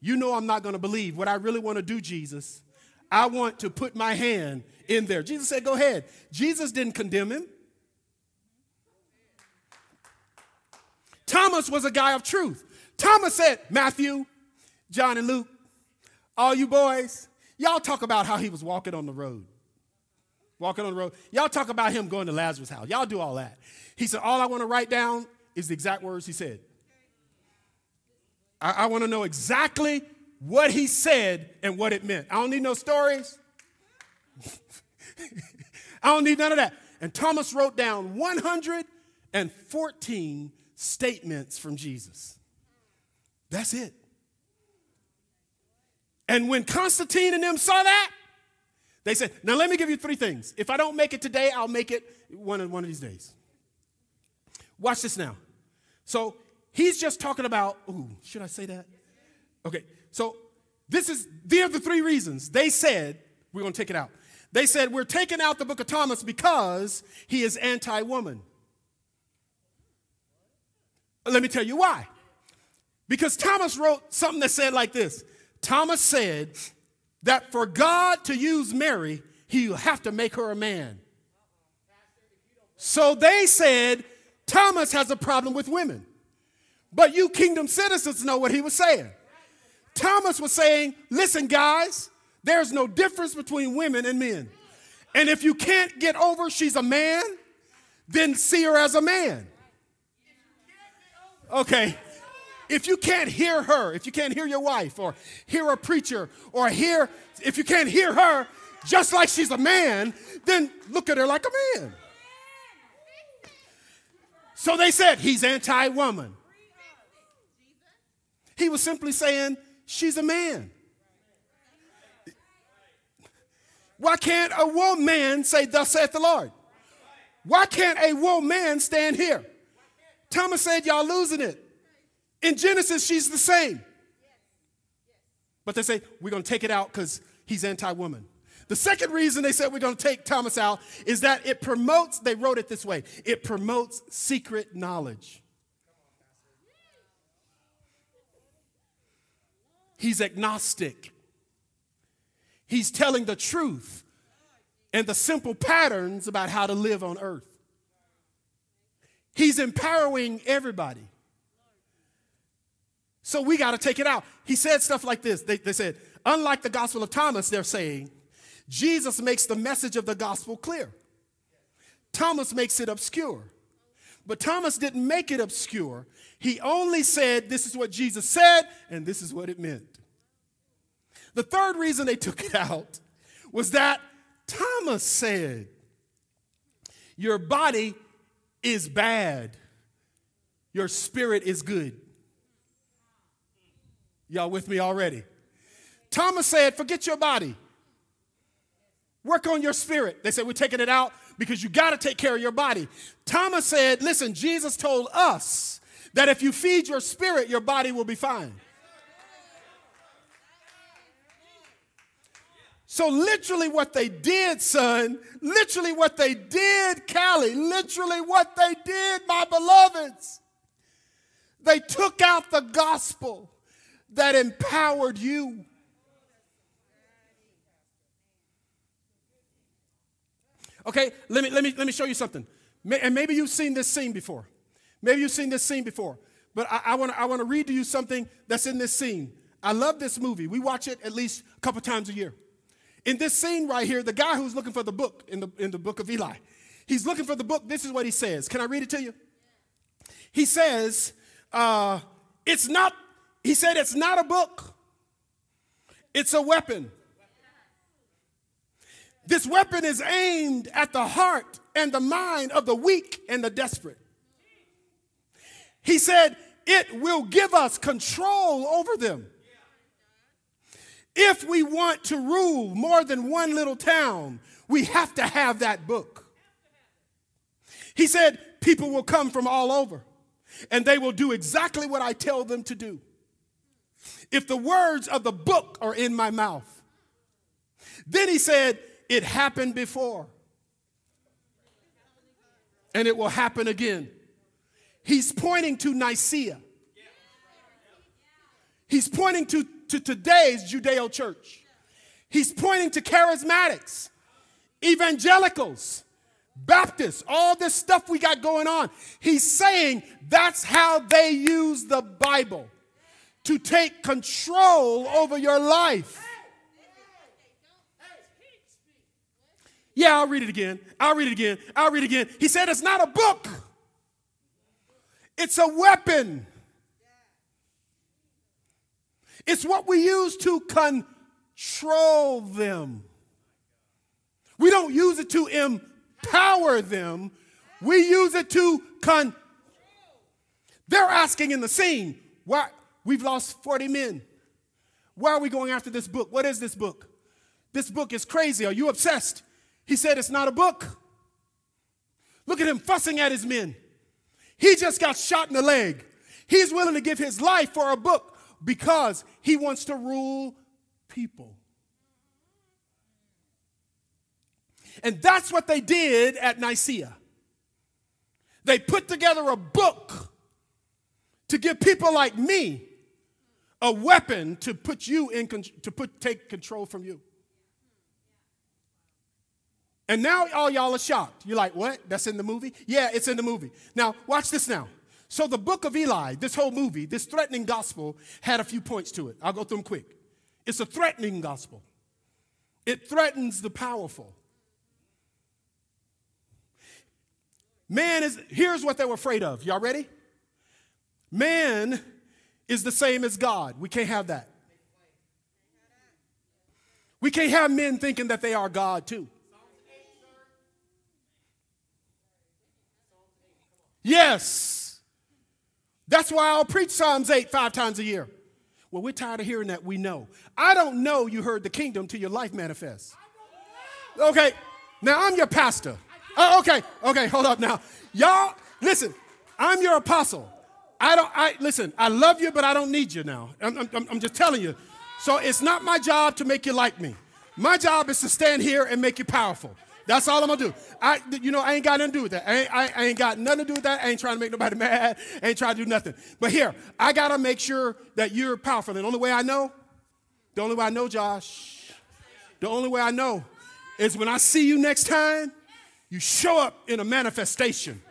[0.00, 1.16] You know I'm not going to believe.
[1.16, 2.62] What I really want to do, Jesus,
[3.10, 5.22] I want to put my hand in there.
[5.22, 6.04] Jesus said, Go ahead.
[6.32, 7.46] Jesus didn't condemn him.
[11.26, 12.64] Thomas was a guy of truth.
[12.96, 14.26] Thomas said, Matthew,
[14.90, 15.46] John, and Luke,
[16.36, 19.46] all you boys, y'all talk about how he was walking on the road.
[20.58, 21.12] Walking on the road.
[21.30, 22.88] Y'all talk about him going to Lazarus' house.
[22.88, 23.58] Y'all do all that.
[23.96, 26.60] He said, All I want to write down is the exact words he said.
[28.60, 30.02] I, I want to know exactly
[30.38, 32.26] what he said and what it meant.
[32.30, 33.38] I don't need no stories.
[36.02, 36.74] I don't need none of that.
[37.00, 42.38] And Thomas wrote down 114 statements from Jesus.
[43.50, 43.92] That's it.
[46.28, 48.10] And when Constantine and them saw that,
[49.04, 50.54] they said, Now let me give you three things.
[50.56, 53.32] If I don't make it today, I'll make it one of, one of these days.
[54.78, 55.36] Watch this now.
[56.04, 56.36] So
[56.72, 58.86] he's just talking about, ooh, should I say that?
[59.64, 60.36] Okay, so
[60.88, 62.50] this is, these are the three reasons.
[62.50, 63.18] They said,
[63.52, 64.10] we're going to take it out.
[64.52, 68.42] They said, we're taking out the book of Thomas because he is anti woman.
[71.24, 72.08] Let me tell you why.
[73.08, 75.24] Because Thomas wrote something that said like this
[75.60, 76.50] Thomas said
[77.22, 81.00] that for God to use Mary, he'll have to make her a man.
[82.76, 84.04] So they said
[84.46, 86.06] Thomas has a problem with women.
[86.92, 89.10] But you kingdom citizens know what he was saying.
[89.94, 92.10] Thomas was saying, listen, guys,
[92.42, 94.48] there's no difference between women and men.
[95.14, 97.22] And if you can't get over she's a man,
[98.08, 99.46] then see her as a man.
[101.52, 101.96] Okay.
[102.68, 105.14] If you can't hear her, if you can't hear your wife or
[105.46, 107.10] hear a preacher or hear,
[107.42, 108.46] if you can't hear her
[108.86, 111.92] just like she's a man, then look at her like a man.
[114.54, 116.36] So they said he's anti woman.
[118.60, 120.70] He was simply saying she's a man.
[123.96, 126.52] Why can't a woman say, Thus saith the Lord?
[127.44, 129.44] Why can't a woman stand here?
[130.28, 131.62] Thomas said, Y'all losing it.
[132.42, 133.82] In Genesis, she's the same.
[135.64, 138.26] But they say, We're going to take it out because he's anti woman.
[138.68, 142.20] The second reason they said we're going to take Thomas out is that it promotes,
[142.20, 145.39] they wrote it this way it promotes secret knowledge.
[150.00, 151.12] He's agnostic.
[152.66, 154.02] He's telling the truth
[154.94, 157.46] and the simple patterns about how to live on earth.
[159.34, 161.06] He's empowering everybody.
[163.22, 164.24] So we got to take it out.
[164.46, 165.42] He said stuff like this.
[165.42, 168.10] They, they said, unlike the Gospel of Thomas, they're saying,
[168.70, 170.88] Jesus makes the message of the gospel clear.
[172.10, 173.42] Thomas makes it obscure.
[174.26, 176.06] But Thomas didn't make it obscure.
[176.40, 179.84] He only said, This is what Jesus said, and this is what it meant.
[181.34, 182.98] The third reason they took it out
[183.52, 184.00] was that
[184.46, 185.68] Thomas said,
[187.16, 187.94] Your body
[188.62, 189.56] is bad,
[190.72, 192.00] your spirit is good.
[194.28, 195.24] Y'all with me already?
[196.10, 197.54] Thomas said, Forget your body.
[199.24, 200.24] Work on your spirit.
[200.24, 202.88] They said, We're taking it out because you got to take care of your body.
[203.26, 205.79] Thomas said, Listen, Jesus told us
[206.14, 208.54] that if you feed your spirit, your body will be fine.
[212.86, 219.22] So, literally, what they did, son, literally, what they did, Callie, literally, what they did,
[219.28, 220.40] my beloveds,
[221.62, 223.48] they took out the gospel
[224.14, 225.64] that empowered you.
[230.84, 232.44] Okay, let me, let me, let me show you something.
[233.00, 234.48] And maybe you've seen this scene before.
[235.02, 236.18] Maybe you've seen this scene before.
[236.54, 239.32] But I, I want to read to you something that's in this scene.
[239.62, 240.46] I love this movie.
[240.46, 242.34] We watch it at least a couple times a year.
[243.04, 245.70] In this scene right here, the guy who's looking for the book in the, in
[245.70, 246.34] the book of Eli,
[246.86, 247.68] he's looking for the book.
[247.68, 248.48] This is what he says.
[248.48, 249.14] Can I read it to you?
[250.32, 251.12] He says,
[251.52, 252.00] uh,
[252.44, 252.94] it's not,
[253.42, 254.74] he said, it's not a book,
[256.14, 256.90] it's a weapon.
[259.26, 263.50] This weapon is aimed at the heart and the mind of the weak and the
[263.50, 263.98] desperate.
[265.82, 269.26] He said, it will give us control over them.
[271.16, 275.86] If we want to rule more than one little town, we have to have that
[275.88, 276.26] book.
[277.94, 280.02] He said, People will come from all over,
[280.70, 283.00] and they will do exactly what I tell them to do.
[284.30, 286.82] If the words of the book are in my mouth,
[288.06, 288.78] then he said,
[289.08, 290.28] It happened before,
[292.94, 294.08] and it will happen again.
[295.02, 296.60] He's pointing to Nicaea.
[298.88, 301.62] He's pointing to to today's Judeo church.
[302.28, 304.08] He's pointing to charismatics,
[304.84, 306.04] evangelicals,
[306.56, 308.90] Baptists, all this stuff we got going on.
[309.18, 312.68] He's saying that's how they use the Bible
[313.44, 316.22] to take control over your life.
[319.94, 320.78] Yeah, I'll read it again.
[320.98, 321.58] I'll read it again.
[321.74, 322.28] I'll read it again.
[322.38, 323.48] He said it's not a book,
[325.40, 326.46] it's a weapon.
[329.46, 330.60] It's what we use to
[331.56, 333.04] control them.
[334.58, 337.32] We don't use it to empower them,
[337.80, 339.34] we use it to con.
[340.86, 342.68] They're asking in the scene, why
[343.04, 344.22] we've lost 40 men.
[345.14, 346.32] Why are we going after this book?
[346.32, 347.08] What is this book?
[347.72, 348.66] This book is crazy.
[348.66, 349.42] Are you obsessed?
[349.86, 350.98] He said it's not a book.
[352.46, 353.76] Look at him fussing at his men.
[354.60, 356.04] He just got shot in the leg.
[356.46, 360.54] He's willing to give his life for a book because he wants to rule
[361.08, 361.56] people.
[365.02, 367.16] And that's what they did at Nicaea.
[368.64, 370.32] They put together a book
[371.48, 372.84] to give people like me
[373.80, 377.22] a weapon to put you in to put take control from you.
[380.10, 381.46] And now all y'all are shocked.
[381.46, 382.00] You're like, "What?
[382.08, 383.70] That's in the movie?" Yeah, it's in the movie.
[383.94, 384.88] Now, watch this now.
[385.28, 389.12] So, the book of Eli, this whole movie, this threatening gospel, had a few points
[389.12, 389.36] to it.
[389.40, 390.16] I'll go through them quick.
[390.66, 391.84] It's a threatening gospel,
[392.84, 394.34] it threatens the powerful.
[397.88, 399.62] Man is, here's what they were afraid of.
[399.62, 400.08] Y'all ready?
[401.30, 402.00] Man
[402.66, 403.78] is the same as God.
[403.78, 404.48] We can't have that.
[407.20, 409.28] We can't have men thinking that they are God too.
[414.02, 415.00] Yes.
[416.08, 418.28] That's why I'll preach Psalms 8 five times a year.
[418.90, 419.84] Well, we're tired of hearing that.
[419.84, 420.26] We know.
[420.56, 423.14] I don't know you heard the kingdom till your life manifests.
[424.18, 424.52] Okay,
[425.00, 425.96] now I'm your pastor.
[426.36, 427.80] Oh, okay, okay, hold up now.
[428.12, 429.14] Y'all, listen,
[429.58, 430.50] I'm your apostle.
[431.00, 433.50] I don't, I, listen, I love you, but I don't need you now.
[433.62, 434.74] I'm, I'm, I'm just telling you.
[435.20, 437.14] So it's not my job to make you like me.
[437.56, 439.76] My job is to stand here and make you powerful.
[440.10, 440.74] That's all I'm gonna do.
[441.00, 442.42] I, you know, I ain't got nothing to do with that.
[442.44, 444.02] I ain't, I, I ain't got nothing to do with that.
[444.02, 445.16] I ain't trying to make nobody mad.
[445.40, 446.14] I ain't trying to do nothing.
[446.40, 448.96] But here, I gotta make sure that you're powerful.
[448.96, 449.70] And the only way I know,
[450.56, 451.92] the only way I know, Josh,
[452.58, 453.44] the only way I know
[454.00, 455.52] is when I see you next time,
[456.08, 458.02] you show up in a manifestation.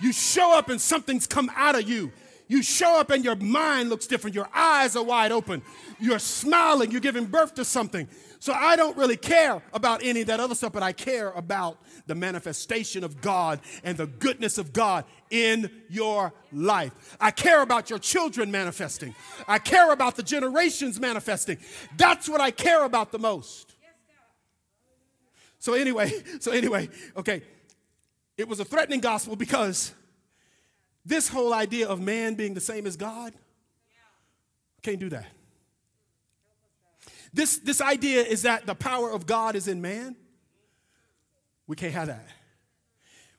[0.00, 2.10] You show up and something's come out of you.
[2.46, 4.34] You show up and your mind looks different.
[4.34, 5.60] Your eyes are wide open.
[6.00, 6.90] You're smiling.
[6.90, 8.08] You're giving birth to something.
[8.40, 11.78] So I don't really care about any of that other stuff, but I care about
[12.06, 17.16] the manifestation of God and the goodness of God in your life.
[17.20, 19.14] I care about your children manifesting.
[19.48, 21.58] I care about the generations manifesting.
[21.96, 23.74] That's what I care about the most.
[25.58, 27.42] So anyway, so anyway, okay.
[28.36, 29.92] It was a threatening gospel because
[31.04, 33.32] this whole idea of man being the same as God
[34.82, 35.26] can't do that.
[37.38, 40.16] This, this idea is that the power of God is in man.
[41.68, 42.26] We can't have that.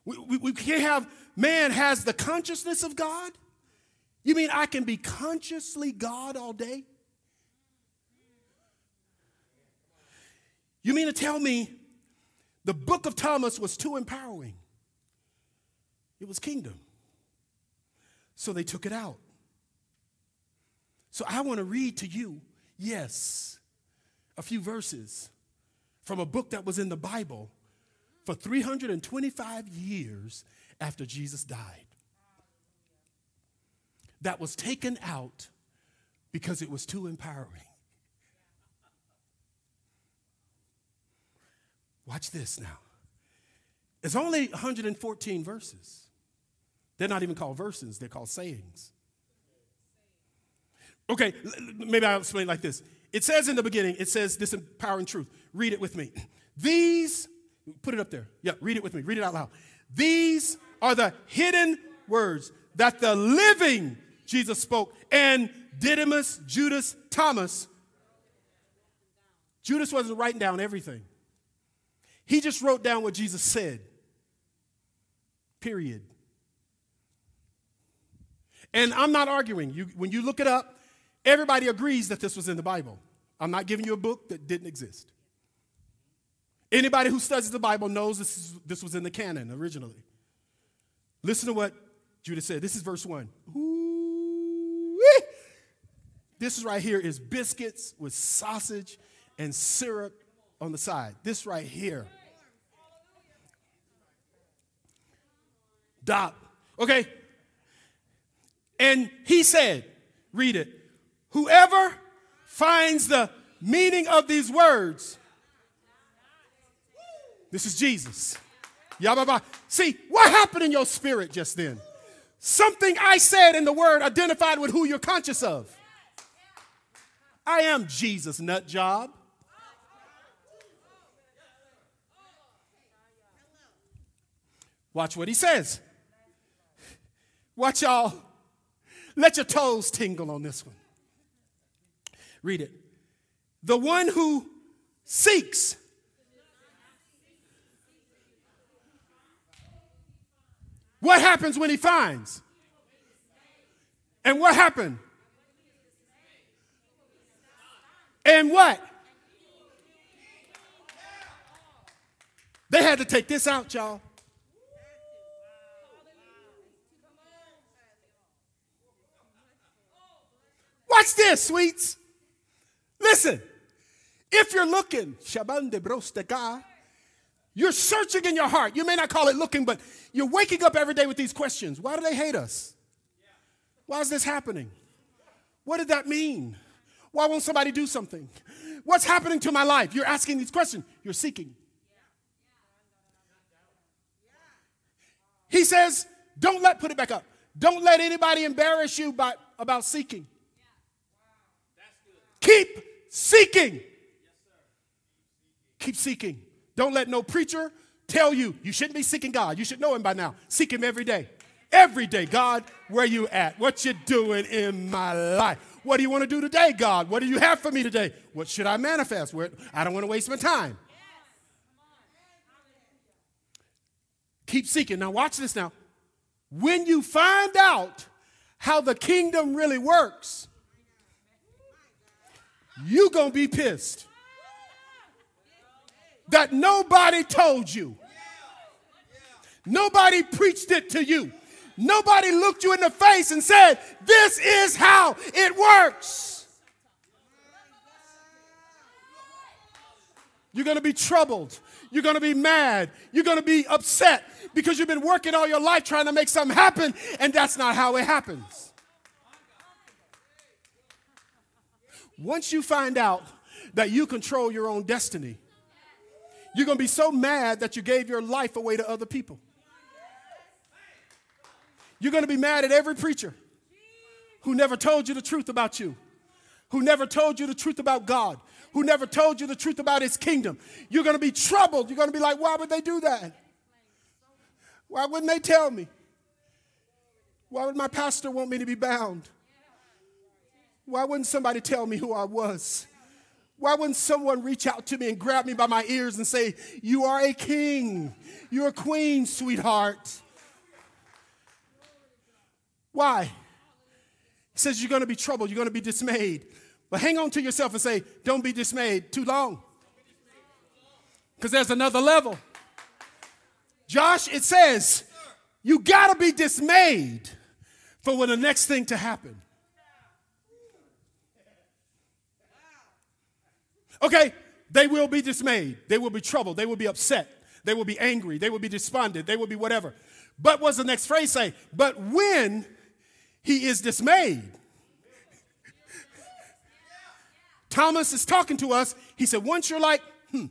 [0.05, 3.33] We, we, we can't have, man has the consciousness of God.
[4.23, 6.85] You mean I can be consciously God all day?
[10.81, 11.69] You mean to tell me
[12.63, 14.53] the book of Thomas was too empowering?
[16.21, 16.79] It was kingdom.
[18.35, 19.17] So they took it out.
[21.11, 22.39] So I want to read to you,
[22.77, 23.58] yes,
[24.39, 25.29] a few verses
[26.01, 27.51] from a book that was in the Bible
[28.25, 30.45] for 325 years
[30.79, 31.85] after Jesus died.
[34.21, 35.49] That was taken out
[36.31, 37.49] because it was too empowering.
[42.05, 42.79] Watch this now.
[44.01, 46.05] It's only 114 verses.
[46.97, 48.93] They're not even called verses, they're called sayings.
[51.09, 51.33] Okay,
[51.75, 52.81] maybe I'll explain like this.
[53.11, 55.27] It says in the beginning, it says this empowering truth.
[55.53, 56.11] Read it with me.
[56.57, 57.27] These,
[57.81, 58.27] put it up there.
[58.41, 59.01] Yeah, read it with me.
[59.01, 59.49] Read it out loud.
[59.93, 64.93] These are the hidden words that the living Jesus spoke.
[65.11, 65.49] And
[65.79, 67.67] Didymus, Judas, Thomas,
[69.63, 71.03] Judas wasn't writing down everything.
[72.25, 73.81] He just wrote down what Jesus said.
[75.59, 76.03] Period.
[78.73, 79.73] And I'm not arguing.
[79.73, 80.78] You, when you look it up,
[81.29, 82.99] everybody agrees that this was in the Bible.
[83.39, 85.11] I'm not giving you a book that didn't exist.
[86.71, 90.03] Anybody who studies the Bible knows this, is, this was in the canon originally.
[91.23, 91.73] Listen to what
[92.23, 92.61] Judas said.
[92.61, 93.27] This is verse 1.
[93.55, 95.25] Ooh-wee.
[96.37, 98.97] This right here is biscuits with sausage
[99.37, 100.23] and syrup
[100.61, 101.15] on the side.
[101.23, 102.05] This right here
[106.09, 106.35] Stop.
[106.79, 107.05] Okay?
[108.79, 109.85] And he said,
[110.33, 110.73] read it,
[111.31, 111.93] whoever
[112.45, 113.29] finds the
[113.61, 115.17] meaning of these words,
[117.51, 118.37] this is Jesus.
[119.01, 119.41] Yababa.
[119.67, 121.79] See, what happened in your spirit just then?
[122.39, 125.75] Something I said in the word identified with who you're conscious of.
[127.45, 129.09] I am Jesus, nut job.
[134.93, 135.79] Watch what he says.
[137.55, 138.13] Watch y'all.
[139.15, 140.75] Let your toes tingle on this one.
[142.41, 142.71] Read it.
[143.63, 144.45] The one who
[145.03, 145.75] seeks.
[150.99, 152.41] What happens when he finds?
[154.23, 154.99] And what happened?
[158.25, 158.79] And what?
[162.69, 164.01] They had to take this out, y'all.
[170.89, 171.98] Watch this, sweets.
[172.99, 173.41] Listen,
[174.31, 175.71] if you're looking, Shaban
[177.55, 178.75] you're searching in your heart.
[178.75, 179.79] You may not call it looking, but
[180.13, 181.79] you're waking up every day with these questions.
[181.79, 182.73] Why do they hate us?
[183.85, 184.71] Why is this happening?
[185.63, 186.55] What did that mean?
[187.11, 188.29] Why won't somebody do something?
[188.83, 189.93] What's happening to my life?
[189.93, 190.83] You're asking these questions.
[191.03, 191.55] You're seeking.
[195.49, 196.05] He says,
[196.37, 197.23] don't let, put it back up.
[197.57, 200.27] Don't let anybody embarrass you by, about seeking.
[202.39, 203.81] Keep seeking.
[205.79, 206.41] Keep seeking.
[206.75, 207.71] Don't let no preacher
[208.07, 209.57] tell you you shouldn't be seeking God.
[209.57, 210.35] You should know him by now.
[210.47, 211.29] Seek him every day.
[211.71, 213.59] Every day, God, where you at?
[213.59, 215.59] What you doing in my life?
[215.83, 217.09] What do you want to do today, God?
[217.09, 218.11] What do you have for me today?
[218.33, 219.33] What should I manifest?
[219.33, 220.77] Where I don't want to waste my time.
[224.47, 224.97] Keep seeking.
[224.97, 225.71] Now watch this now.
[226.49, 228.07] When you find out
[228.57, 230.48] how the kingdom really works,
[232.85, 234.05] you're going to be pissed
[236.29, 237.95] that nobody told you.
[239.65, 241.31] Nobody preached it to you.
[241.77, 246.47] Nobody looked you in the face and said, This is how it works.
[250.53, 251.57] You're going to be troubled.
[251.91, 252.89] You're going to be mad.
[253.11, 254.23] You're going to be upset
[254.53, 257.75] because you've been working all your life trying to make something happen, and that's not
[257.75, 258.68] how it happens.
[262.21, 263.23] Once you find out
[263.73, 265.37] that you control your own destiny,
[266.55, 269.39] you're going to be so mad that you gave your life away to other people.
[271.99, 273.33] You're going to be mad at every preacher
[274.41, 275.95] who never told you the truth about you,
[276.69, 278.39] who never told you the truth about God,
[278.73, 280.57] who never told you the truth about his kingdom.
[280.89, 281.89] You're going to be troubled.
[281.89, 283.35] You're going to be like, why would they do that?
[284.87, 285.87] Why wouldn't they tell me?
[287.49, 289.29] Why would my pastor want me to be bound?
[290.89, 292.87] Why wouldn't somebody tell me who I was?
[293.57, 296.55] Why wouldn't someone reach out to me and grab me by my ears and say,
[296.81, 298.15] You are a king,
[298.49, 300.21] you're a queen, sweetheart?
[302.91, 303.25] Why?
[303.25, 303.31] He
[304.55, 306.47] says, You're going to be troubled, you're going to be dismayed.
[306.89, 309.61] But hang on to yourself and say, Don't be dismayed too long.
[311.35, 312.37] Because there's another level.
[313.87, 315.03] Josh, it says,
[315.63, 317.29] you got to be dismayed
[318.01, 319.41] for when the next thing to happen.
[324.01, 324.33] Okay,
[324.71, 325.77] they will be dismayed.
[325.87, 326.57] They will be troubled.
[326.57, 327.27] They will be upset.
[327.63, 328.37] They will be angry.
[328.37, 329.27] They will be despondent.
[329.27, 329.93] They will be whatever.
[330.37, 331.53] But what's the next phrase say?
[331.73, 332.65] But when
[333.43, 334.43] he is dismayed,
[337.69, 338.95] Thomas is talking to us.
[339.15, 340.45] He said, once you're like, hmm,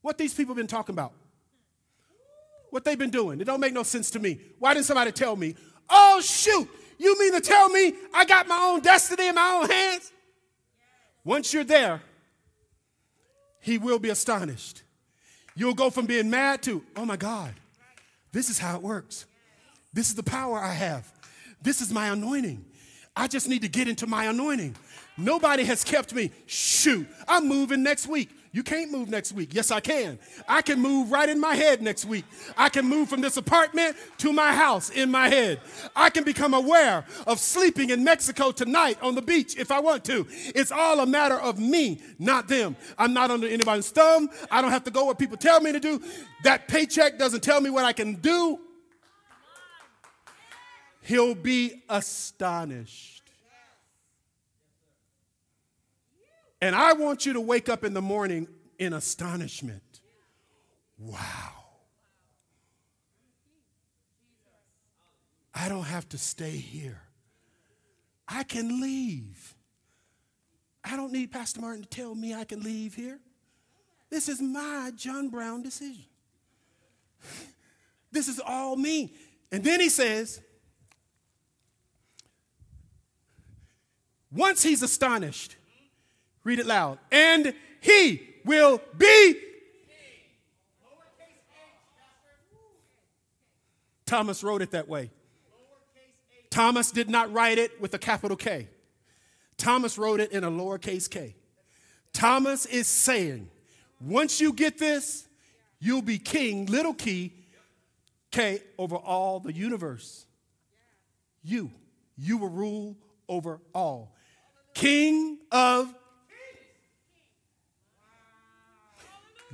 [0.00, 1.12] what these people been talking about?
[2.70, 3.40] What they've been doing?
[3.40, 4.40] It don't make no sense to me.
[4.58, 5.54] Why didn't somebody tell me?
[5.88, 6.68] Oh, shoot,
[6.98, 10.12] you mean to tell me I got my own destiny in my own hands?
[11.26, 12.00] Once you're there,
[13.60, 14.84] he will be astonished.
[15.56, 17.52] You'll go from being mad to, oh my God,
[18.30, 19.26] this is how it works.
[19.92, 21.12] This is the power I have.
[21.60, 22.64] This is my anointing.
[23.16, 24.76] I just need to get into my anointing.
[25.16, 26.30] Nobody has kept me.
[26.46, 28.30] Shoot, I'm moving next week.
[28.56, 29.52] You can't move next week.
[29.52, 30.18] Yes, I can.
[30.48, 32.24] I can move right in my head next week.
[32.56, 35.60] I can move from this apartment to my house in my head.
[35.94, 40.06] I can become aware of sleeping in Mexico tonight on the beach if I want
[40.06, 40.26] to.
[40.30, 42.76] It's all a matter of me, not them.
[42.96, 44.30] I'm not under anybody's thumb.
[44.50, 46.02] I don't have to go where people tell me to do.
[46.42, 48.58] That paycheck doesn't tell me what I can do.
[51.02, 53.15] He'll be astonished.
[56.60, 58.48] And I want you to wake up in the morning
[58.78, 60.00] in astonishment.
[60.98, 61.52] Wow.
[65.54, 67.00] I don't have to stay here.
[68.28, 69.54] I can leave.
[70.84, 73.18] I don't need Pastor Martin to tell me I can leave here.
[74.10, 76.04] This is my John Brown decision.
[78.12, 79.14] This is all me.
[79.50, 80.40] And then he says,
[84.30, 85.56] once he's astonished,
[86.46, 87.00] Read it loud.
[87.10, 89.36] And he will be.
[94.06, 95.10] Thomas wrote it that way.
[96.48, 98.68] Thomas did not write it with a capital K.
[99.56, 101.34] Thomas wrote it in a lowercase k.
[102.12, 103.48] Thomas is saying,
[104.00, 105.26] once you get this,
[105.80, 107.32] you'll be king, little key,
[108.30, 110.26] K, over all the universe.
[111.42, 111.72] You,
[112.16, 112.96] you will rule
[113.28, 114.14] over all.
[114.74, 115.92] King of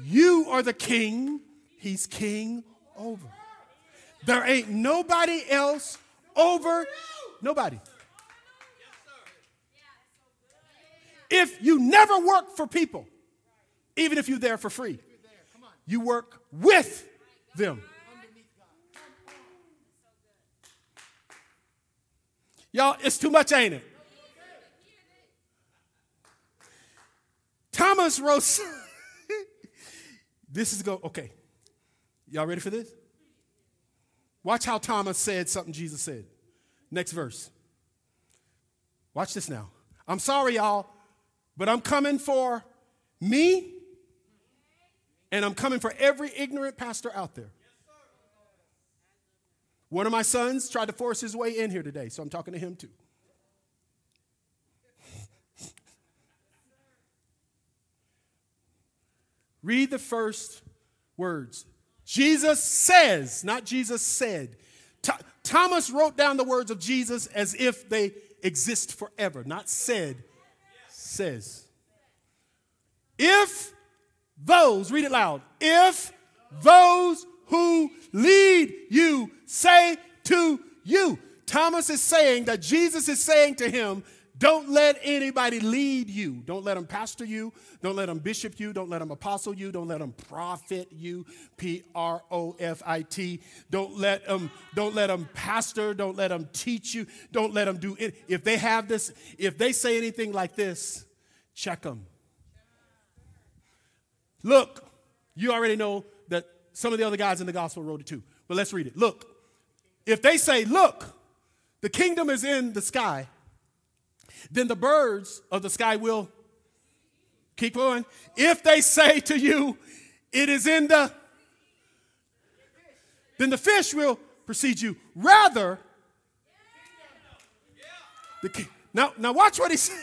[0.01, 1.41] You are the king,
[1.79, 2.65] he's king
[2.97, 3.27] over.
[4.25, 5.99] There ain't nobody else
[6.37, 6.87] over
[7.41, 7.79] nobody.
[11.31, 13.07] If you never work for people,
[13.97, 14.99] even if you're there for free,
[15.87, 17.07] you work with
[17.57, 17.83] them.
[22.71, 23.85] Y'all, it's too much, ain't it?
[27.73, 28.61] Thomas wrote.
[30.53, 31.33] This is go, okay.
[32.31, 32.89] Y'all ready for this?
[34.45, 36.27] Watch how Thomas said something Jesus said.
[36.91, 37.51] Next verse.
[39.15, 39.71] Watch this now.
[40.07, 40.87] I'm sorry, y'all,
[41.57, 42.63] but I'm coming for
[43.21, 43.73] me
[45.31, 47.51] and I'm coming for every ignorant pastor out there.
[49.89, 52.53] One of my sons tried to force his way in here today, so I'm talking
[52.53, 52.89] to him too.
[59.63, 60.63] Read the first
[61.17, 61.67] words.
[62.05, 64.57] Jesus says, not Jesus said.
[65.03, 70.17] Th- Thomas wrote down the words of Jesus as if they exist forever, not said,
[70.89, 71.67] says.
[73.19, 73.73] If
[74.43, 76.13] those, read it loud, if
[76.63, 83.71] those who lead you say to you, Thomas is saying that Jesus is saying to
[83.71, 84.03] him,
[84.43, 86.43] don't let anybody lead you.
[86.45, 87.53] Don't let them pastor you.
[87.81, 88.73] Don't let them bishop you.
[88.73, 89.71] Don't let them apostle you.
[89.71, 91.25] Don't let them prophet you.
[91.57, 93.41] P R O F I T.
[93.71, 94.51] Don't let them.
[94.75, 95.95] Don't let them pastor.
[95.95, 97.07] Don't let them teach you.
[97.31, 98.17] Don't let them do it.
[98.27, 101.05] If they have this, if they say anything like this,
[101.55, 102.05] check them.
[104.43, 104.85] Look,
[105.37, 108.25] you already know that some of the other guys in the gospel wrote it too.
[108.49, 108.97] But let's read it.
[108.97, 109.25] Look,
[110.05, 111.07] if they say, "Look,
[111.81, 113.29] the kingdom is in the sky,"
[114.51, 116.29] then the birds of the sky will
[117.57, 118.05] keep going.
[118.37, 119.79] If they say to you,
[120.33, 121.13] it is in the,
[123.39, 124.97] then the fish will precede you.
[125.15, 125.79] Rather,
[128.43, 128.67] the.
[128.95, 129.97] Now, now watch what he says.